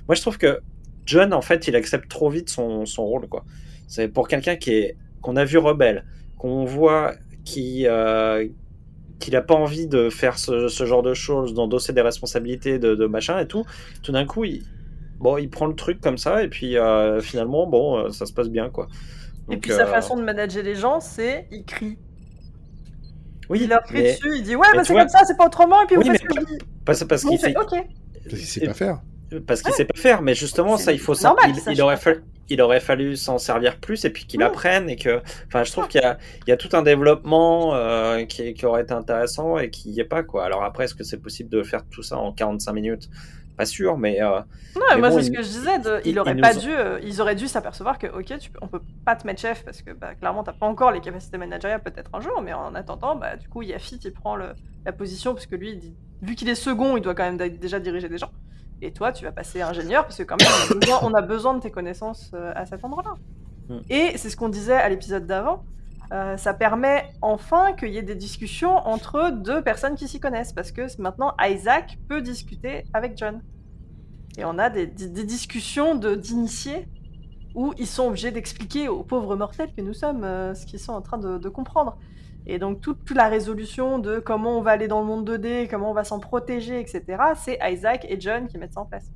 [0.08, 0.60] moi je trouve que
[1.06, 3.46] John, en fait, il accepte trop vite son, son rôle, quoi.
[3.88, 6.04] C'est pour quelqu'un qui est qu'on a vu rebelle,
[6.38, 7.14] qu'on voit
[7.46, 7.88] qui
[9.20, 12.94] qu'il a pas envie de faire ce, ce genre de choses, d'endosser des responsabilités de,
[12.94, 13.64] de machin et tout.
[14.02, 14.64] Tout d'un coup, il
[15.24, 18.34] bon, il prend le truc comme ça et puis euh, finalement, bon, euh, ça se
[18.34, 18.88] passe bien, quoi.
[19.50, 21.98] Et puis sa euh, façon de manager les gens, c'est il crie.
[23.50, 25.26] oui, Il leur crie mais dessus, il dit ouais, mais bah, c'est vois- comme ça,
[25.26, 26.60] c'est pas autrement, et puis Oui, vous mais faites ce que je dis.
[26.86, 27.74] parce, qu'il fait, fait, ok.
[28.30, 29.02] Parce qu'il sait pas faire.
[29.48, 31.30] Parce qu'il sait pas faire, mais justement, ça, il faut ça.
[31.30, 34.46] normal il, aurait fallu, il aurait fallu s'en servir plus et puis qu'il Ouais.
[34.46, 37.74] apprenne et que, enfin, je trouve qu'il y a, il y a tout un développement
[37.76, 40.46] euh, qui, qui aurait été intéressant et qui y est pas quoi.
[40.46, 43.10] Alors après, est-ce que c'est possible de faire tout ça en 45 minutes?
[43.58, 44.40] Pas sûr, mais euh,
[44.76, 46.54] Non, Mais moi bon, c'est ce que je disais, de, il- il aurait il pas
[46.56, 49.64] dû, euh, ils auraient dû s'apercevoir que ok, tu on peut pas te mettre chef
[49.64, 52.74] parce que bah, clairement t'as pas encore les capacités managériales peut-être un jour, mais en
[52.74, 54.54] attendant, bah du coup Yafit il prend le,
[54.86, 57.38] la position parce que lui, il dit- vu qu'il est second, il doit quand même
[57.38, 58.32] déjà diriger des gens.
[58.82, 61.22] Et toi, tu vas passer ingénieur parce que quand même on a besoin, on a
[61.22, 63.14] besoin de tes connaissances euh, à cet endroit-là.
[63.70, 63.80] Mm.
[63.90, 65.64] Et c'est ce qu'on disait à l'épisode d'avant.
[66.12, 70.54] Euh, ça permet enfin qu'il y ait des discussions entre deux personnes qui s'y connaissent
[70.54, 73.42] parce que maintenant Isaac peut discuter avec John.
[74.38, 76.88] Et on a des, des- des discussions de- d'initiés
[77.56, 80.94] où ils sont obligés d'expliquer aux pauvres mortels que nous sommes euh, ce qu'ils sont
[80.94, 81.98] en train de, de comprendre.
[82.46, 85.70] Et donc toute, toute la résolution de comment on va aller dans le monde 2D,
[85.70, 87.04] comment on va s'en protéger, etc.,
[87.38, 89.10] c'est Isaac et John qui mettent ça en place.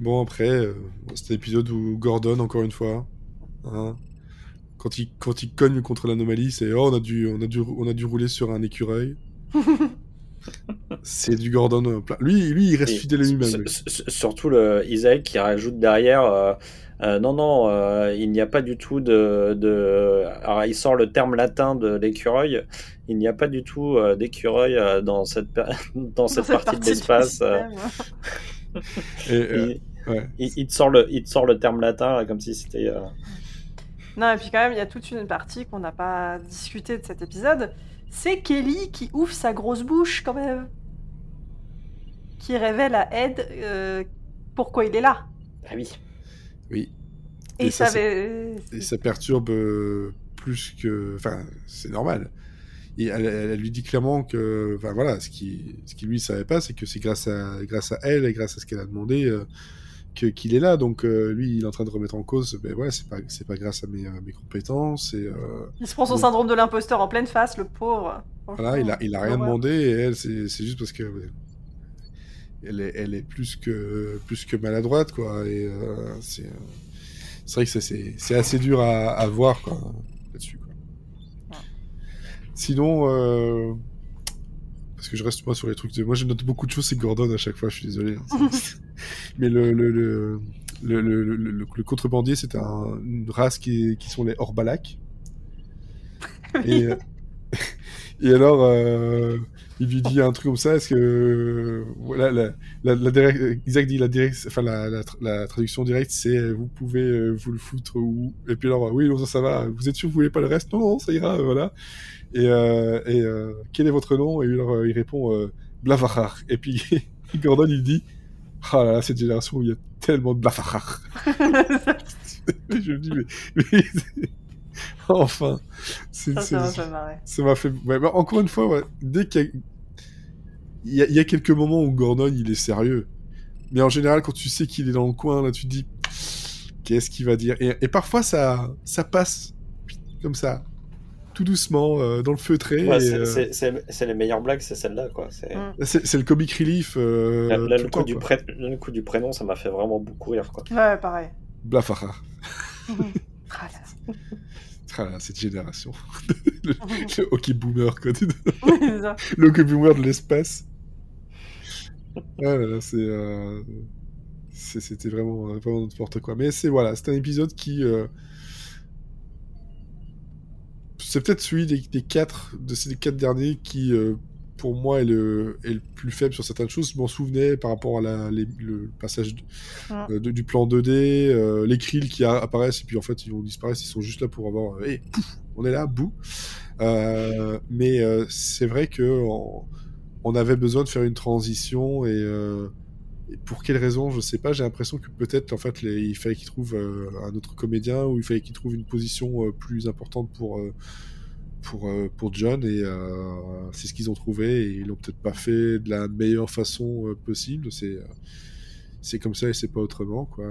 [0.00, 0.74] Bon, après, euh,
[1.14, 3.06] c'était l'épisode où Gordon, encore une fois,
[3.64, 3.96] hein,
[4.76, 7.60] quand, il, quand il cogne contre l'anomalie, c'est oh, on a, dû, on, a dû,
[7.60, 9.16] on a dû rouler sur un écureuil.
[11.02, 12.16] c'est du Gordon euh, plein.
[12.20, 13.64] Lui, lui il reste et fidèle à lui-même.
[13.66, 16.22] surtout le Isaac qui rajoute derrière.
[16.22, 16.54] euh,
[17.02, 20.24] euh, non, non, euh, il n'y a pas du tout de, de.
[20.42, 22.64] Alors, il sort le terme latin de l'écureuil.
[23.08, 25.48] Il n'y a pas du tout euh, d'écureuil euh, dans cette,
[25.94, 27.40] dans cette partie de l'espace.
[29.30, 29.74] Et, euh,
[30.06, 30.28] ouais.
[30.38, 32.86] il- il te sort le, il te sort le terme latin là, comme si c'était.
[32.88, 33.00] euh,
[34.16, 36.98] Non, et puis quand même, il y a toute une partie qu'on n'a pas discuté
[36.98, 37.72] de cet épisode.
[38.10, 40.68] C'est Kelly qui ouvre sa grosse bouche quand même.
[42.38, 44.04] Qui révèle à Ed euh,
[44.54, 45.26] pourquoi il est là.
[45.68, 45.88] Ah oui.
[46.70, 46.92] Oui.
[47.58, 51.14] Et, Et ça, ça, avait- Et ça perturbe euh, plus que.
[51.16, 52.30] Enfin, c'est normal.
[52.96, 54.74] Et elle, elle- elle lui dit clairement que.
[54.78, 57.92] Enfin, voilà, ce qui, ce qui lui savait pas, c'est que c'est grâce à, grâce
[57.92, 59.44] à elle et grâce à ce qu'elle a demandé euh,
[60.18, 60.76] qu'il est là.
[60.76, 62.58] Donc, euh, lui, il est en train de remettre en cause.
[62.62, 65.14] Ben ouais, c'est pas, c'est pas grâce à mes, à mes compétences.
[65.14, 68.22] Et, euh, Il se prend son syndrome de l'imposteur en pleine face, le pauvre.
[68.46, 69.70] voilà, il a, il a rien demandé.
[69.70, 71.02] Et elle, c'est, c'est juste parce que.
[71.04, 71.28] ouais,
[72.62, 75.46] elle est, elle est plus que, plus que maladroite, quoi.
[75.46, 76.50] Et euh, c'est, euh,
[77.46, 79.78] c'est vrai que ça, c'est, c'est assez dur à, à voir, quoi,
[80.32, 80.74] là-dessus, quoi.
[82.54, 83.74] Sinon, euh,
[84.96, 86.02] parce que je reste moi sur les trucs de.
[86.02, 88.16] Moi, je note beaucoup de choses, c'est Gordon à chaque fois, je suis désolé.
[89.38, 89.72] Mais le,
[91.84, 94.98] contrebandier, c'est un, une race qui, est- qui sont les Orbalak.
[96.64, 96.88] Et,
[98.20, 99.38] et alors, euh,
[99.80, 101.84] il lui dit un truc comme ça, est-ce que.
[101.98, 102.52] voilà, la,
[102.84, 106.36] la, la direct- Isaac dit la, direct, enfin, la, la, tra- la traduction directe, c'est
[106.36, 108.34] euh, vous pouvez euh, vous le foutre où?
[108.48, 110.40] Et puis alors, oui, non, ça, ça va, vous êtes sûr que vous voulez pas
[110.40, 110.72] le reste?
[110.72, 111.72] Non, non, ça ira, voilà.
[112.34, 113.22] Et, euh, et
[113.72, 114.42] quel est votre nom?
[114.42, 115.50] Et alors, il répond
[115.82, 116.40] Blavahar.
[116.48, 116.82] Et puis
[117.42, 118.04] Gordon, il dit
[118.72, 121.00] Ah là là, cette génération où il y a tellement de Blavahar.
[122.70, 123.24] je me dis, mais.
[123.72, 124.28] mais-
[125.08, 125.60] enfin.
[126.12, 127.16] Ça, m'a fait marrer.
[127.24, 127.72] ça m'a fait.
[127.84, 129.50] ouais, bah, encore une fois, ouais, dès qu'il y a...
[130.84, 131.06] Il, y a...
[131.08, 133.06] il y a quelques moments où Gordon il est sérieux.
[133.72, 135.86] Mais en général, quand tu sais qu'il est dans le coin, là, tu te dis
[136.84, 137.56] qu'est-ce qu'il va dire?
[137.60, 137.76] Et...
[137.80, 139.54] et parfois, ça, ça passe
[140.22, 140.64] comme ça,
[141.38, 142.84] tout doucement, euh, dans le feutré.
[142.88, 145.28] Ouais, et, c'est- euh, c'est- les meilleures blagues, c'est celle-là, quoi.
[145.30, 145.72] C'est Mm.
[145.78, 146.96] Le comic relief.
[146.96, 148.20] Euh, là, là, tout le, coup temps, du quoi.
[148.22, 150.64] pré- le coup du prénom, ça m'a fait vraiment beaucoup rire, quoi.
[150.70, 151.28] Ouais, pareil.
[151.64, 152.12] Blafara.
[153.50, 153.68] Ah.
[154.98, 155.92] Ah cette génération.
[156.64, 158.10] le, le hockey boomer, quoi.
[159.36, 160.64] Le hockey boomer de l'espace.
[162.44, 162.96] Ah c'est.
[162.96, 163.62] euh,
[164.50, 166.34] C'était vraiment, vraiment n'importe quoi.
[166.34, 167.84] Mais c'est voilà, c'est un épisode qui.
[167.84, 168.06] euh,
[171.10, 174.14] c'est peut-être celui des, des quatre, de ces quatre derniers qui, euh,
[174.58, 176.92] pour moi, est le, est le plus faible sur certaines choses.
[176.92, 179.40] Je m'en souvenais par rapport à la, les- le passage de-
[179.90, 180.04] Ouais.
[180.10, 180.90] euh, de- du plan 2D,
[181.32, 184.20] euh, les krills qui apparaissent et puis en fait ils vont disparaître, ils sont juste
[184.20, 186.12] là pour avoir, euh, Hey, pouf, on est là, bouh.
[186.80, 189.64] Euh, mais c'est vrai que on,
[190.24, 192.22] on avait besoin de faire une transition et,
[193.44, 194.52] pour quelle raison, je sais pas.
[194.52, 198.18] J'ai l'impression que peut-être en fait il fallait qu'il trouve euh, un autre comédien ou
[198.18, 200.72] il fallait qu'il trouve une position euh, plus importante pour euh,
[201.62, 202.82] pour pour John et
[203.72, 207.14] c'est ce qu'ils ont trouvé et ils l'ont peut-être pas fait de la meilleure façon
[207.26, 207.70] possible.
[207.72, 207.98] C'est
[209.02, 210.46] c'est comme ça et c'est pas autrement quoi.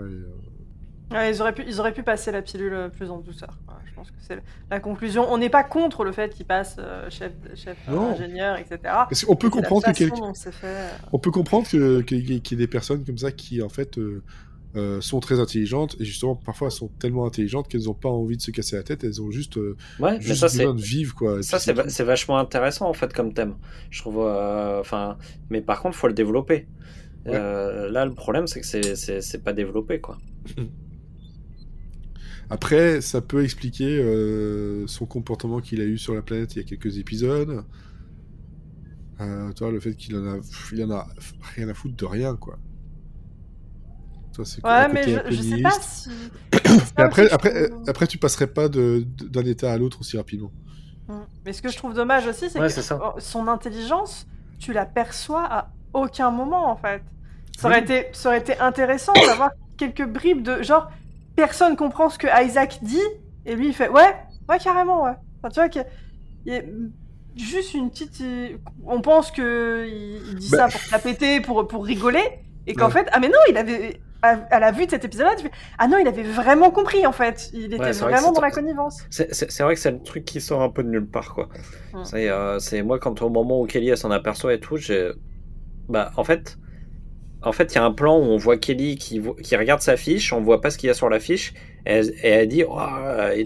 [1.11, 3.57] Ouais, ils, auraient pu, ils auraient pu passer la pilule euh, plus en douceur.
[3.85, 4.39] Je pense que c'est
[4.69, 5.25] la conclusion.
[5.31, 8.77] On n'est pas contre le fait qu'il passe euh, chef, chef euh, ingénieur, etc.
[8.83, 10.11] Parce qu'on peut comprendre que fait.
[11.13, 13.97] On peut comprendre que- que- qu'il y ait des personnes comme ça qui, en fait,
[13.97, 14.21] euh,
[14.75, 18.41] euh, sont très intelligentes et justement, parfois, sont tellement intelligentes qu'elles n'ont pas envie de
[18.41, 21.41] se casser la tête, elles ont juste, euh, Ouais, juste ça, besoin de vivre, quoi.
[21.41, 23.55] Ça, c'est va- vachement intéressant en fait comme thème.
[23.89, 24.17] Je trouve.
[24.19, 25.17] euh, Enfin,
[25.49, 26.67] mais par contre, faut le développer.
[27.25, 27.31] Ouais.
[27.33, 30.17] Euh, là, le problème, c'est que c'est pas développé quoi.
[32.49, 36.61] Après, ça peut expliquer euh, son comportement qu'il a eu sur la planète il y
[36.61, 37.63] a quelques épisodes.
[39.19, 40.37] Euh, toi, le fait qu'il en a,
[40.71, 41.07] il en a
[41.55, 42.57] rien à foutre de rien, quoi.
[44.33, 46.09] Toi, c'est Ouais, mais je, sais pas si.
[46.95, 50.51] Après, après, trouve- après, tu passerais pas de- de- d'un état à l'autre aussi rapidement.
[51.07, 51.13] Mm.
[51.45, 53.15] Mais ce que je trouve dommage aussi, c'est Ouais, que ça.
[53.19, 54.27] son intelligence,
[54.59, 57.01] tu la perçois à aucun moment en fait.
[57.57, 57.83] Ça aurait, Oui.
[57.83, 60.91] été, ça aurait été intéressant d'avoir quelques bribes de genre
[61.37, 62.99] personne comprend ce que Isaac dit
[63.45, 64.13] et lui il fait ouais,
[64.49, 65.13] ouais carrément ouais.
[65.41, 65.87] Enfin, tu vois qu'il y a-
[66.45, 66.61] il y a
[67.35, 68.21] juste une petite.
[68.85, 70.69] On pense que il, dit Bah.
[70.69, 72.23] ça pour la péter, pour, pour rigoler
[72.65, 72.91] et qu'en Ouais.
[72.91, 75.51] fait ah mais non il avait à, à la vue de cet épisode-là tu fais
[75.77, 78.49] ah non il avait vraiment compris en fait il était Ouais, vrai vraiment dans la
[78.51, 79.03] connivence.
[79.11, 81.49] C'est- vrai que c'est le truc qui sort un peu de nulle part, quoi.
[81.93, 82.03] Mm.
[82.03, 85.11] C'est euh, c'est moi, quand au moment où Kelly s'en aperçoit et tout, j'ai.
[85.87, 86.57] Bah, en fait.
[87.47, 89.19] En fait, il y a un plan où on voit Kelly qui,
[89.55, 91.53] regarde sa fiche, on voit pas ce qu'il y a sur la fiche,
[91.85, 93.43] et elle, dit Oh, euh,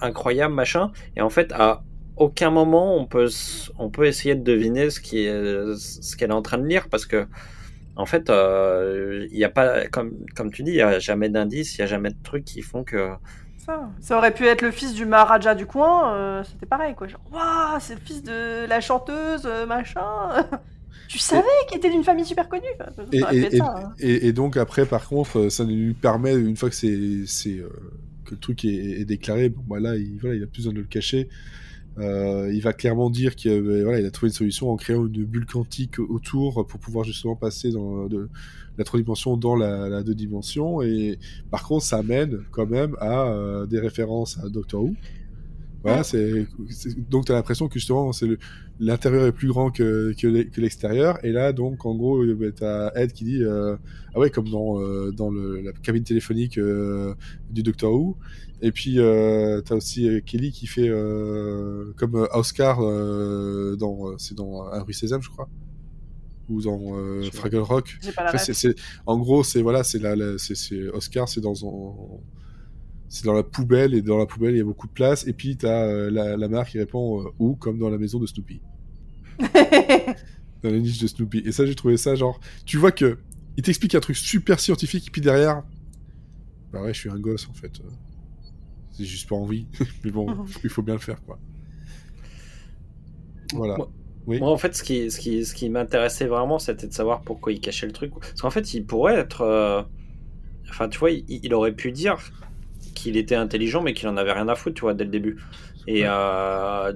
[0.00, 0.92] incroyable, machin.
[1.16, 1.82] Et en fait, à
[2.16, 3.26] aucun moment on peut,
[4.04, 7.26] essayer de deviner ce qu'elle est en train de lire, parce que
[7.96, 10.12] en fait, euh, il a pas, comme,
[10.52, 12.84] tu dis, il y a jamais d'indices, il y a jamais de trucs qui font
[12.84, 13.10] que.
[13.58, 13.90] Ça.
[14.00, 17.06] ça aurait pu être le fils du Maharaja du coin, euh, c'était pareil quoi.
[17.30, 20.02] Waouh, c'est le fils de la chanteuse, euh, machin.
[21.12, 22.64] tu savais qu'il était d'une famille super connue.
[23.12, 23.20] Et,
[23.58, 24.32] ça, hein.
[24.32, 27.68] donc après, par contre, euh, ça lui permet, une fois que c'est, euh,
[28.24, 30.72] que le truc est, est déclaré, bon, bah là, il, voilà, il a plus besoin
[30.72, 31.28] de le cacher.
[31.98, 35.06] Euh, il va clairement dire qu'il euh, voilà, il a trouvé une solution en créant
[35.06, 38.30] une bulle quantique autour pour pouvoir justement passer dans de,
[38.78, 40.80] la trois dimensions dans la, la deux dimensions.
[40.80, 41.18] Et
[41.50, 44.94] par contre, ça amène quand même à euh, des références à Doctor Who.
[45.82, 46.46] Voilà, c'est,
[47.10, 48.38] donc tu as l'impression que justement c'est le-
[48.78, 51.18] l'intérieur est plus grand que, que l'e- que l'extérieur.
[51.24, 53.76] Et là, donc en gros, euh, bah, t'as Ed qui dit euh,
[54.14, 57.14] ah ouais comme dans euh, dans le, la cabine téléphonique euh,
[57.50, 58.16] du Doctor Who.
[58.60, 64.62] Et puis euh, t'as aussi Kelly qui fait euh, comme Oscar euh, dans c'est dans
[64.70, 65.48] Un rue Sésame, je crois,
[66.48, 67.22] ou dans euh.
[67.32, 67.98] Fraggle Rock.
[68.14, 68.52] Pas la Enfin,
[69.06, 72.20] en gros, c'est voilà, c'est la, la- c'est, c'est Oscar, c'est dans un-
[73.14, 75.26] c'est dans la poubelle et dans la poubelle il y a beaucoup de place.
[75.26, 77.54] Et puis t'as euh, la, la mère qui répond euh, où?
[77.56, 78.60] Comme dans la maison de Snoopy,
[80.62, 81.38] dans la niche de Snoopy.
[81.44, 83.18] Et ça, j'ai trouvé ça genre, tu vois que
[83.56, 85.62] il t'explique un truc super scientifique et puis derrière,
[86.72, 87.72] bah ouais, je suis un gosse en fait.
[88.92, 89.66] C'est juste pas envie,
[90.04, 91.38] mais bon, il faut bien le faire quoi.
[93.54, 93.76] Voilà.
[93.76, 93.90] Moi-
[94.26, 94.38] Oui.
[94.38, 97.52] Moi, en fait, ce qui, ce qui, ce qui m'intéressait vraiment, c'était de savoir pourquoi
[97.52, 98.12] il cachait le truc.
[98.14, 99.40] Parce qu'en fait, il pourrait être.
[99.42, 99.82] euh,
[100.70, 102.18] Enfin, tu vois, il, il aurait pu dire
[102.94, 105.42] qu'il était intelligent, mais qu'il en avait rien à foutre, tu vois, dès le début.
[105.86, 106.92] Et euh,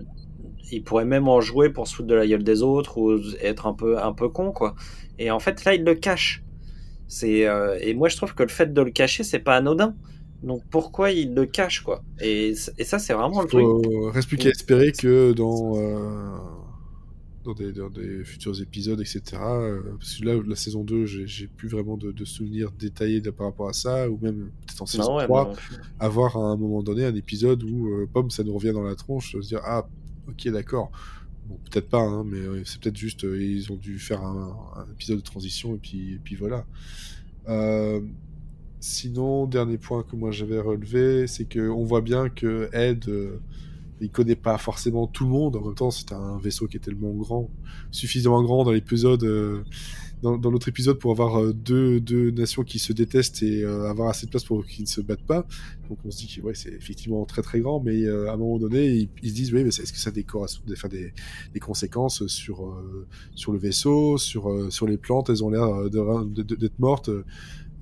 [0.70, 3.66] il pourrait même en jouer pour se foutre de la gueule des autres ou être
[3.66, 4.74] un peu, un peu con, quoi.
[5.18, 6.42] Et en fait, là, il le cache.
[7.08, 9.94] C'est euh, et moi, je trouve que le fait de le cacher, c'est pas anodin.
[10.42, 12.02] Donc pourquoi il le cache, quoi?
[12.20, 13.64] Et, et ça, c'est vraiment le truc.
[14.12, 16.36] Reste plus qu'à espérer que dans, euh,
[17.46, 19.22] dans, des, dans des futurs épisodes, etc.
[19.40, 23.30] euh, parce que là, la saison 2, j'ai plus vraiment de, de souvenirs détaillés de,
[23.30, 25.76] par rapport à ça, ou même peut-être en saison Non, ouais, 3, moi non plus.
[25.98, 28.94] avoir à un moment donné un épisode où, euh, pomme, ça nous revient dans la
[28.94, 29.88] tronche, se dire Ah,
[30.28, 30.90] ok, d'accord.
[31.48, 34.56] Bon, peut-être pas, hein, mais euh, c'est peut-être juste, euh, ils ont dû faire un,
[34.76, 36.66] un épisode de transition, et puis, et puis voilà.
[37.48, 38.00] Euh,
[38.78, 43.06] Sinon, dernier point que moi j'avais relevé, c'est que on voit bien que Ed,
[44.00, 45.56] il connaît pas forcément tout le monde.
[45.56, 47.48] En même temps, c'était un vaisseau qui est tellement grand,
[47.90, 49.62] suffisamment grand dans l'épisode, euh,
[50.22, 53.88] dans, dans l'autre épisode pour avoir euh, deux, deux nations qui se détestent et euh,
[53.88, 55.46] avoir assez de place pour qu'ils ne se battent pas.
[55.88, 58.58] Donc on se dit que ouais, c'est effectivement très très grand, mais à un moment
[58.58, 60.26] donné, ils, se disent oui, mais est-ce que ça a des,
[60.90, 61.12] des,
[61.54, 62.76] des, conséquences sur
[63.34, 65.30] sur le vaisseau, sur sur les plantes?
[65.30, 67.10] Elles ont l'air d'être mortes.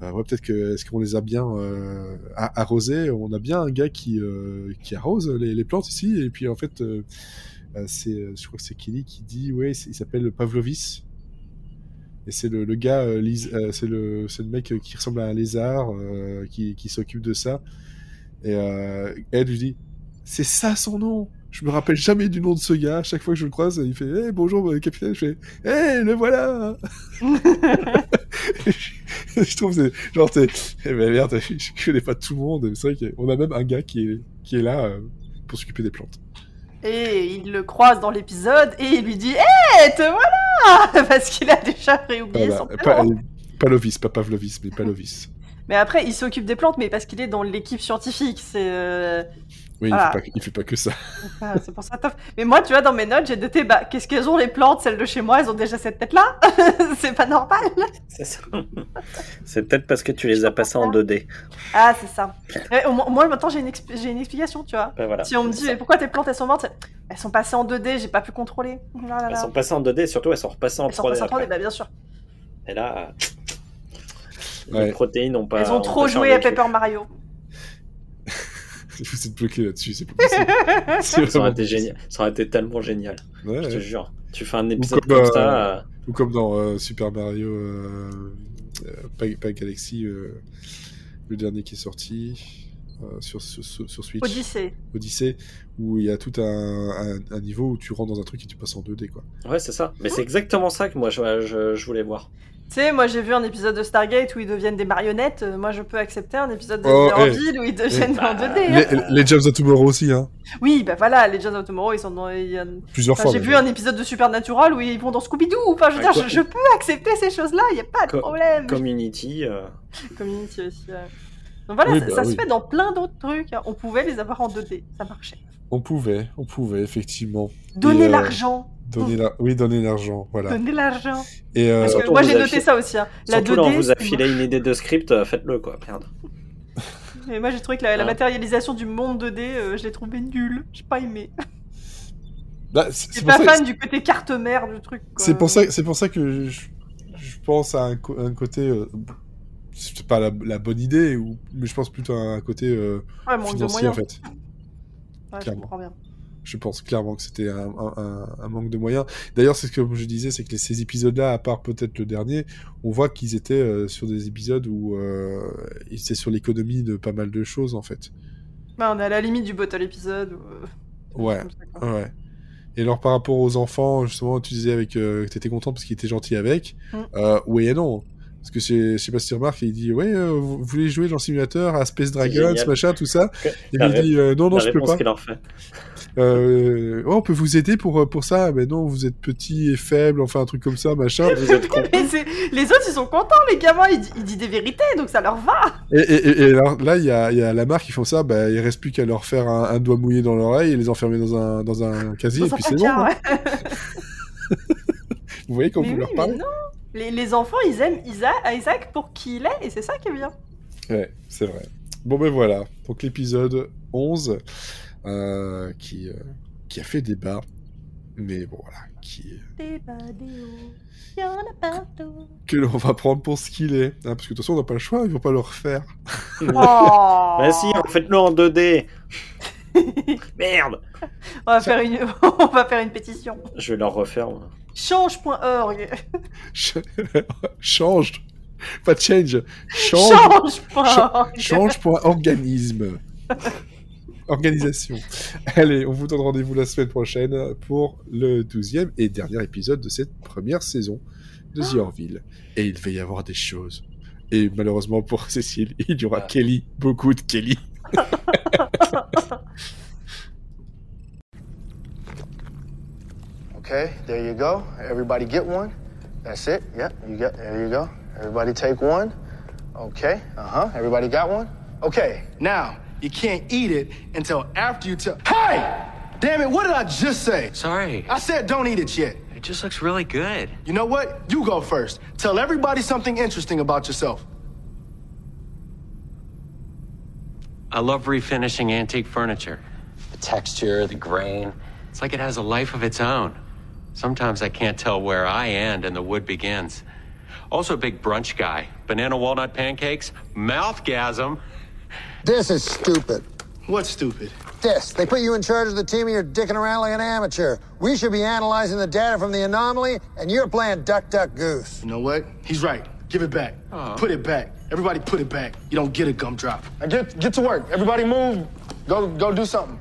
[0.04, 3.60] Euh, ouais, peut-être que est-ce qu'on les a bien euh, a- arrosées On a bien
[3.62, 7.02] un gars qui euh, qui arrose les, les plantes ici, et puis en fait, euh,
[7.86, 11.04] c'est, je crois que c'est Kelly qui dit, ouais, il s'appelle Pavlovis.
[12.26, 15.26] Et c'est le, le gars, euh, euh, c'est le, c'est le mec qui ressemble à
[15.26, 17.60] un lézard, euh, qui, qui s'occupe de ça.
[18.44, 18.52] Et
[19.32, 19.76] Ed lui dit,
[20.24, 21.28] c'est ça son nom.
[21.50, 23.02] Je me rappelle jamais du nom de ce gars.
[23.02, 25.14] Chaque fois que je le croise, il fait, hey, bonjour capitaine.
[25.14, 26.76] Je fais, hey, le voilà.
[28.66, 28.93] je
[29.56, 30.46] trouve que c'est genre t'es
[30.84, 33.52] eh ben merde je, je connais pas tout le monde c'est vrai qu'on a même
[33.52, 35.00] un gars qui est qui est là euh,
[35.48, 36.18] pour s'occuper des plantes
[36.82, 41.50] Et il le croise dans l'épisode et il lui dit Hé, te voilà Parce qu'il
[41.50, 42.58] a déjà réoublié Voilà.
[42.58, 43.12] son pas, prénom.
[43.12, 43.14] euh,
[43.58, 45.30] Palovis pas Pavlovis mais Palovis
[45.68, 48.38] Mais après, il s'occupe des plantes, mais parce qu'il est dans l'équipe scientifique.
[48.42, 49.22] C'est euh,
[49.80, 50.12] oui Voilà.
[50.12, 50.90] il, fait pas, il fait pas que ça
[51.42, 51.96] ah, c'est pour ça.
[51.98, 52.14] tof.
[52.36, 54.80] Mais moi, tu vois, dans mes notes, j'ai noté bah, qu'est-ce qu'elles ont les plantes
[54.82, 56.36] Celles de chez moi, elles ont déjà cette tête-là
[56.98, 57.58] C'est pas normal
[58.08, 58.40] C'est ça.
[59.44, 61.26] C'est peut-être parce que tu les as passés en 2D.
[61.74, 62.34] Ah, c'est ça.
[62.70, 64.92] Ouais, au moins- moi, maintenant, j'ai une, j'ai une explication, tu vois.
[64.96, 65.24] Ben voilà.
[65.24, 66.66] Si on me dit, mais pourquoi tes plantes, elles sont mortes?
[67.08, 68.78] Elles sont passées en 2D, j'ai pas pu contrôler.
[69.08, 71.02] Là là Elles sont passées en 2D et surtout elles sont repassées en Elles sont
[71.02, 71.08] 3D.
[71.10, 71.46] passées en 3D, après.
[71.48, 71.88] bah bien sûr.
[72.66, 73.08] Et là,
[74.72, 74.86] Ouais.
[74.86, 75.60] les protéines n'ont pas.
[75.60, 76.38] Elles ont trop joué à.
[76.38, 77.06] Paper Mario.
[79.04, 81.96] vous êtes bloqué là-dessus c'est pas possible Ça aurait été génial.
[82.08, 83.16] Ça aurait été tellement génial.
[83.44, 83.80] Ouais, Je te ouais.
[83.80, 84.12] jure.
[84.32, 85.76] Tu fais un épisode comme, comme euh, ça.
[85.76, 88.10] euh, ou comme dans euh, Super Mario euh,
[88.86, 90.34] euh, pas, pas Galaxy euh,
[91.28, 92.66] le dernier qui est sorti
[93.02, 94.74] euh, sur, sur, sur Switch Odyssée.
[94.94, 95.36] Odyssey
[95.78, 98.42] où il y a tout un, un, un niveau où tu rentres dans un truc
[98.44, 99.92] et tu passes en 2D quoi Ouais, c'est ça.
[100.00, 102.30] Mais c'est exactement ça que moi je, je, je voulais voir.
[102.70, 105.42] Tu sais, moi j'ai vu un épisode de Stargate où ils deviennent des marionnettes.
[105.44, 107.58] euh, Moi je peux accepter un épisode de Oh, eh.
[107.58, 108.24] Où ils deviennent Eh.
[108.24, 108.58] en 2D.
[108.68, 109.04] hein.
[109.10, 110.28] les, les Jobs of Tomorrow aussi hein
[110.60, 112.30] Oui, bah voilà, les Legends of Tomorrow ils sont dans.
[112.30, 115.10] il y a- plusieurs Enfin, fois j'ai vu un épisode de Supernatural où ils vont
[115.12, 115.56] dans Scooby-Doo.
[115.74, 116.22] Enfin, je veux Ah, dire, quoi.
[116.28, 118.66] je, je peux accepter ces choses-là, il y a pas de Co- problème.
[118.66, 119.44] Community.
[119.44, 119.62] euh,
[120.18, 120.86] Community aussi.
[120.88, 120.94] ouais.
[121.68, 122.32] Donc voilà, Oui, ça, bah ça oui.
[122.34, 123.52] se fait dans plein d'autres trucs.
[123.52, 123.62] hein.
[123.66, 125.38] On pouvait les avoir en 2D, ça marchait.
[125.70, 127.50] On pouvait, on pouvait, effectivement.
[127.76, 128.70] Donner euh, l'argent.
[128.90, 129.32] Donner la...
[129.38, 130.50] Oui, donner l'argent, voilà.
[130.50, 131.24] Donner l'argent.
[131.54, 132.96] Et euh, Parce que surtout, moi j'ai noté ça aussi.
[132.98, 133.08] hein.
[133.28, 133.56] La Surtout 2D.
[133.56, 135.78] là, on vous a filé une idée de script, euh, faites-le quoi.
[135.86, 136.04] Merde.
[137.32, 138.10] Et moi j'ai trouvé que la, la Ouais.
[138.10, 140.66] matérialisation du monde 2D, euh, je l'ai trouvé nulle.
[140.72, 141.30] J'ai pas aimé.
[142.72, 145.02] bah, c'est Je suis pas fan du côté carte mère du truc.
[145.14, 145.24] quoi.
[145.24, 146.66] c'est pour ça, c'est pour ça que je,
[147.16, 148.86] je pense à un, co- un côté, euh,
[149.72, 153.00] c'est pas la, la bonne idée, ou, mais je pense plutôt à un côté euh,
[153.26, 154.20] Ouais, financier en fait.
[155.32, 155.62] Ouais, je clairement.
[155.62, 155.92] comprends bien.
[156.44, 159.06] Je pense clairement que c'était un, un- un- un manque de moyens.
[159.34, 162.44] D'ailleurs, c'est ce que je disais, c'est que ces épisodes-là, à part peut-être le dernier,
[162.82, 165.40] on voit qu'ils étaient euh, sur des épisodes où euh,
[165.90, 168.12] ils étaient sur l'économie de pas mal de choses en fait.
[168.78, 170.34] Bah, on est à la limite du bottle épisode.
[170.34, 171.40] ou, euh, Ouais.
[171.80, 171.92] ça.
[171.94, 172.12] Ouais.
[172.76, 175.84] Et alors par rapport aux enfants, justement, tu disais avec euh, que t'étais content parce
[175.84, 176.76] qu'il était gentil avec.
[176.92, 176.96] Mm.
[177.14, 178.02] Euh, oui et non.
[178.40, 180.64] Parce que c'est- je sais pas si tu remarques, il dit ouais, euh, vous vous
[180.64, 182.66] voulez jouer dans le simulateur à Space Dragons, génial.
[182.68, 183.30] machin, tout ça.
[183.72, 184.96] Et il dit euh, non non la je peux pas.
[185.16, 185.38] fait.
[186.16, 189.70] Euh, oh, on peut vous aider pour euh, pour ça, mais non vous êtes petit
[189.72, 191.28] et faible, enfin un truc comme ça, machin.
[191.34, 191.82] Vous êtes con.
[191.92, 195.08] Mais c'est- les autres ils sont contents, les gamins, ils, ils disent des vérités donc
[195.08, 195.60] ça leur va.
[195.90, 197.90] Et, et, et- et alors, là il y a, il y a la marque qui
[197.92, 200.72] font ça, bah il reste plus qu'à leur faire un, un doigt mouillé dans l'oreille
[200.72, 202.88] et les enfermer dans un dans un casier Dans et un puis c'est bon.
[202.88, 203.08] hein.
[203.08, 203.38] ouais.
[205.48, 206.34] Vous voyez quand Mais vous oui, leur parlez?
[206.36, 206.44] non.
[206.94, 210.08] Les, les enfants ils aiment Isaac, Isaac pour qui il est et c'est ça qui
[210.08, 210.30] est bien.
[210.90, 211.66] Ouais, c'est vrai.
[212.04, 214.38] Bon ben voilà, donc l'épisode 11
[215.06, 216.14] euh, qui, euh,
[216.68, 217.40] qui a fait débat,
[218.16, 219.24] mais bon voilà, qui,
[219.58, 220.72] Débat des hauts,
[221.18, 222.28] y en a partout.
[222.46, 223.94] que l'on va prendre pour ce qu'il est.
[224.04, 225.40] hein, parce que de toute façon on n'a pas le choix, ils vont pas le
[225.40, 225.82] refaire.
[226.42, 227.36] Oh.
[227.40, 228.86] Mais si, faites-le en 2D.
[230.38, 230.80] Merde.
[231.46, 231.98] On va faire une,
[232.40, 233.36] on va faire une pétition.
[233.56, 234.28] Je vais leur refaire.
[234.74, 235.88] Change.org.
[236.52, 236.84] Ch-
[237.60, 238.24] Change,
[238.84, 241.38] pas change, change, Change.org.
[241.38, 242.98] change.organisme.
[244.28, 244.96] Organisation.
[245.56, 249.88] Allez, on vous donne rendez-vous la semaine prochaine pour le 12e et dernier épisode de
[249.88, 251.00] cette première saison
[251.54, 252.22] de The Orville.
[252.56, 253.84] Et il va y avoir des choses.
[254.30, 256.26] Et malheureusement pour Cécile, il y aura Ah.
[256.26, 257.58] Kelly, beaucoup de Kelly.
[263.58, 264.62] Okay, there you go.
[264.78, 265.72] Everybody get one.
[266.22, 266.62] That's it.
[266.76, 267.34] Yep, you got.
[267.36, 267.88] There you go.
[268.18, 269.12] Everybody take one.
[269.74, 270.20] Okay.
[270.36, 270.68] Uh huh.
[270.74, 271.48] Everybody got one?
[271.82, 272.24] Okay.
[272.40, 275.18] Now you can't eat it until after you tell.
[275.26, 275.90] Hey!
[276.20, 277.50] Damn it, what did I just say?
[277.52, 278.06] Sorry.
[278.08, 279.16] I said don't eat it yet.
[279.36, 280.48] It just looks really good.
[280.64, 281.22] You know what?
[281.28, 282.00] You go first.
[282.16, 284.24] Tell everybody something interesting about yourself.
[287.70, 289.60] I love refinishing antique furniture.
[290.12, 291.52] The texture, the grain.
[291.90, 293.38] It's like it has a life of its own.
[293.94, 296.82] Sometimes I can't tell where I end and the wood begins.
[297.50, 298.68] Also a big brunch guy.
[298.86, 301.38] Banana walnut pancakes, mouthgasm.
[302.24, 303.22] This is stupid.
[303.66, 304.32] What's stupid?
[304.62, 304.94] This.
[304.94, 307.58] They put you in charge of the team and you're dicking around like an amateur.
[307.80, 311.82] We should be analyzing the data from the anomaly, and you're playing duck, duck, goose.
[311.82, 312.24] You know what?
[312.42, 312.86] He's right.
[313.10, 313.54] Give it back.
[313.72, 313.94] Oh.
[313.98, 314.54] Put it back.
[314.72, 315.54] Everybody put it back.
[315.70, 316.64] You don't get a gumdrop.
[316.80, 317.68] Now get get to work.
[317.70, 318.46] Everybody move.
[318.88, 319.78] Go go do something.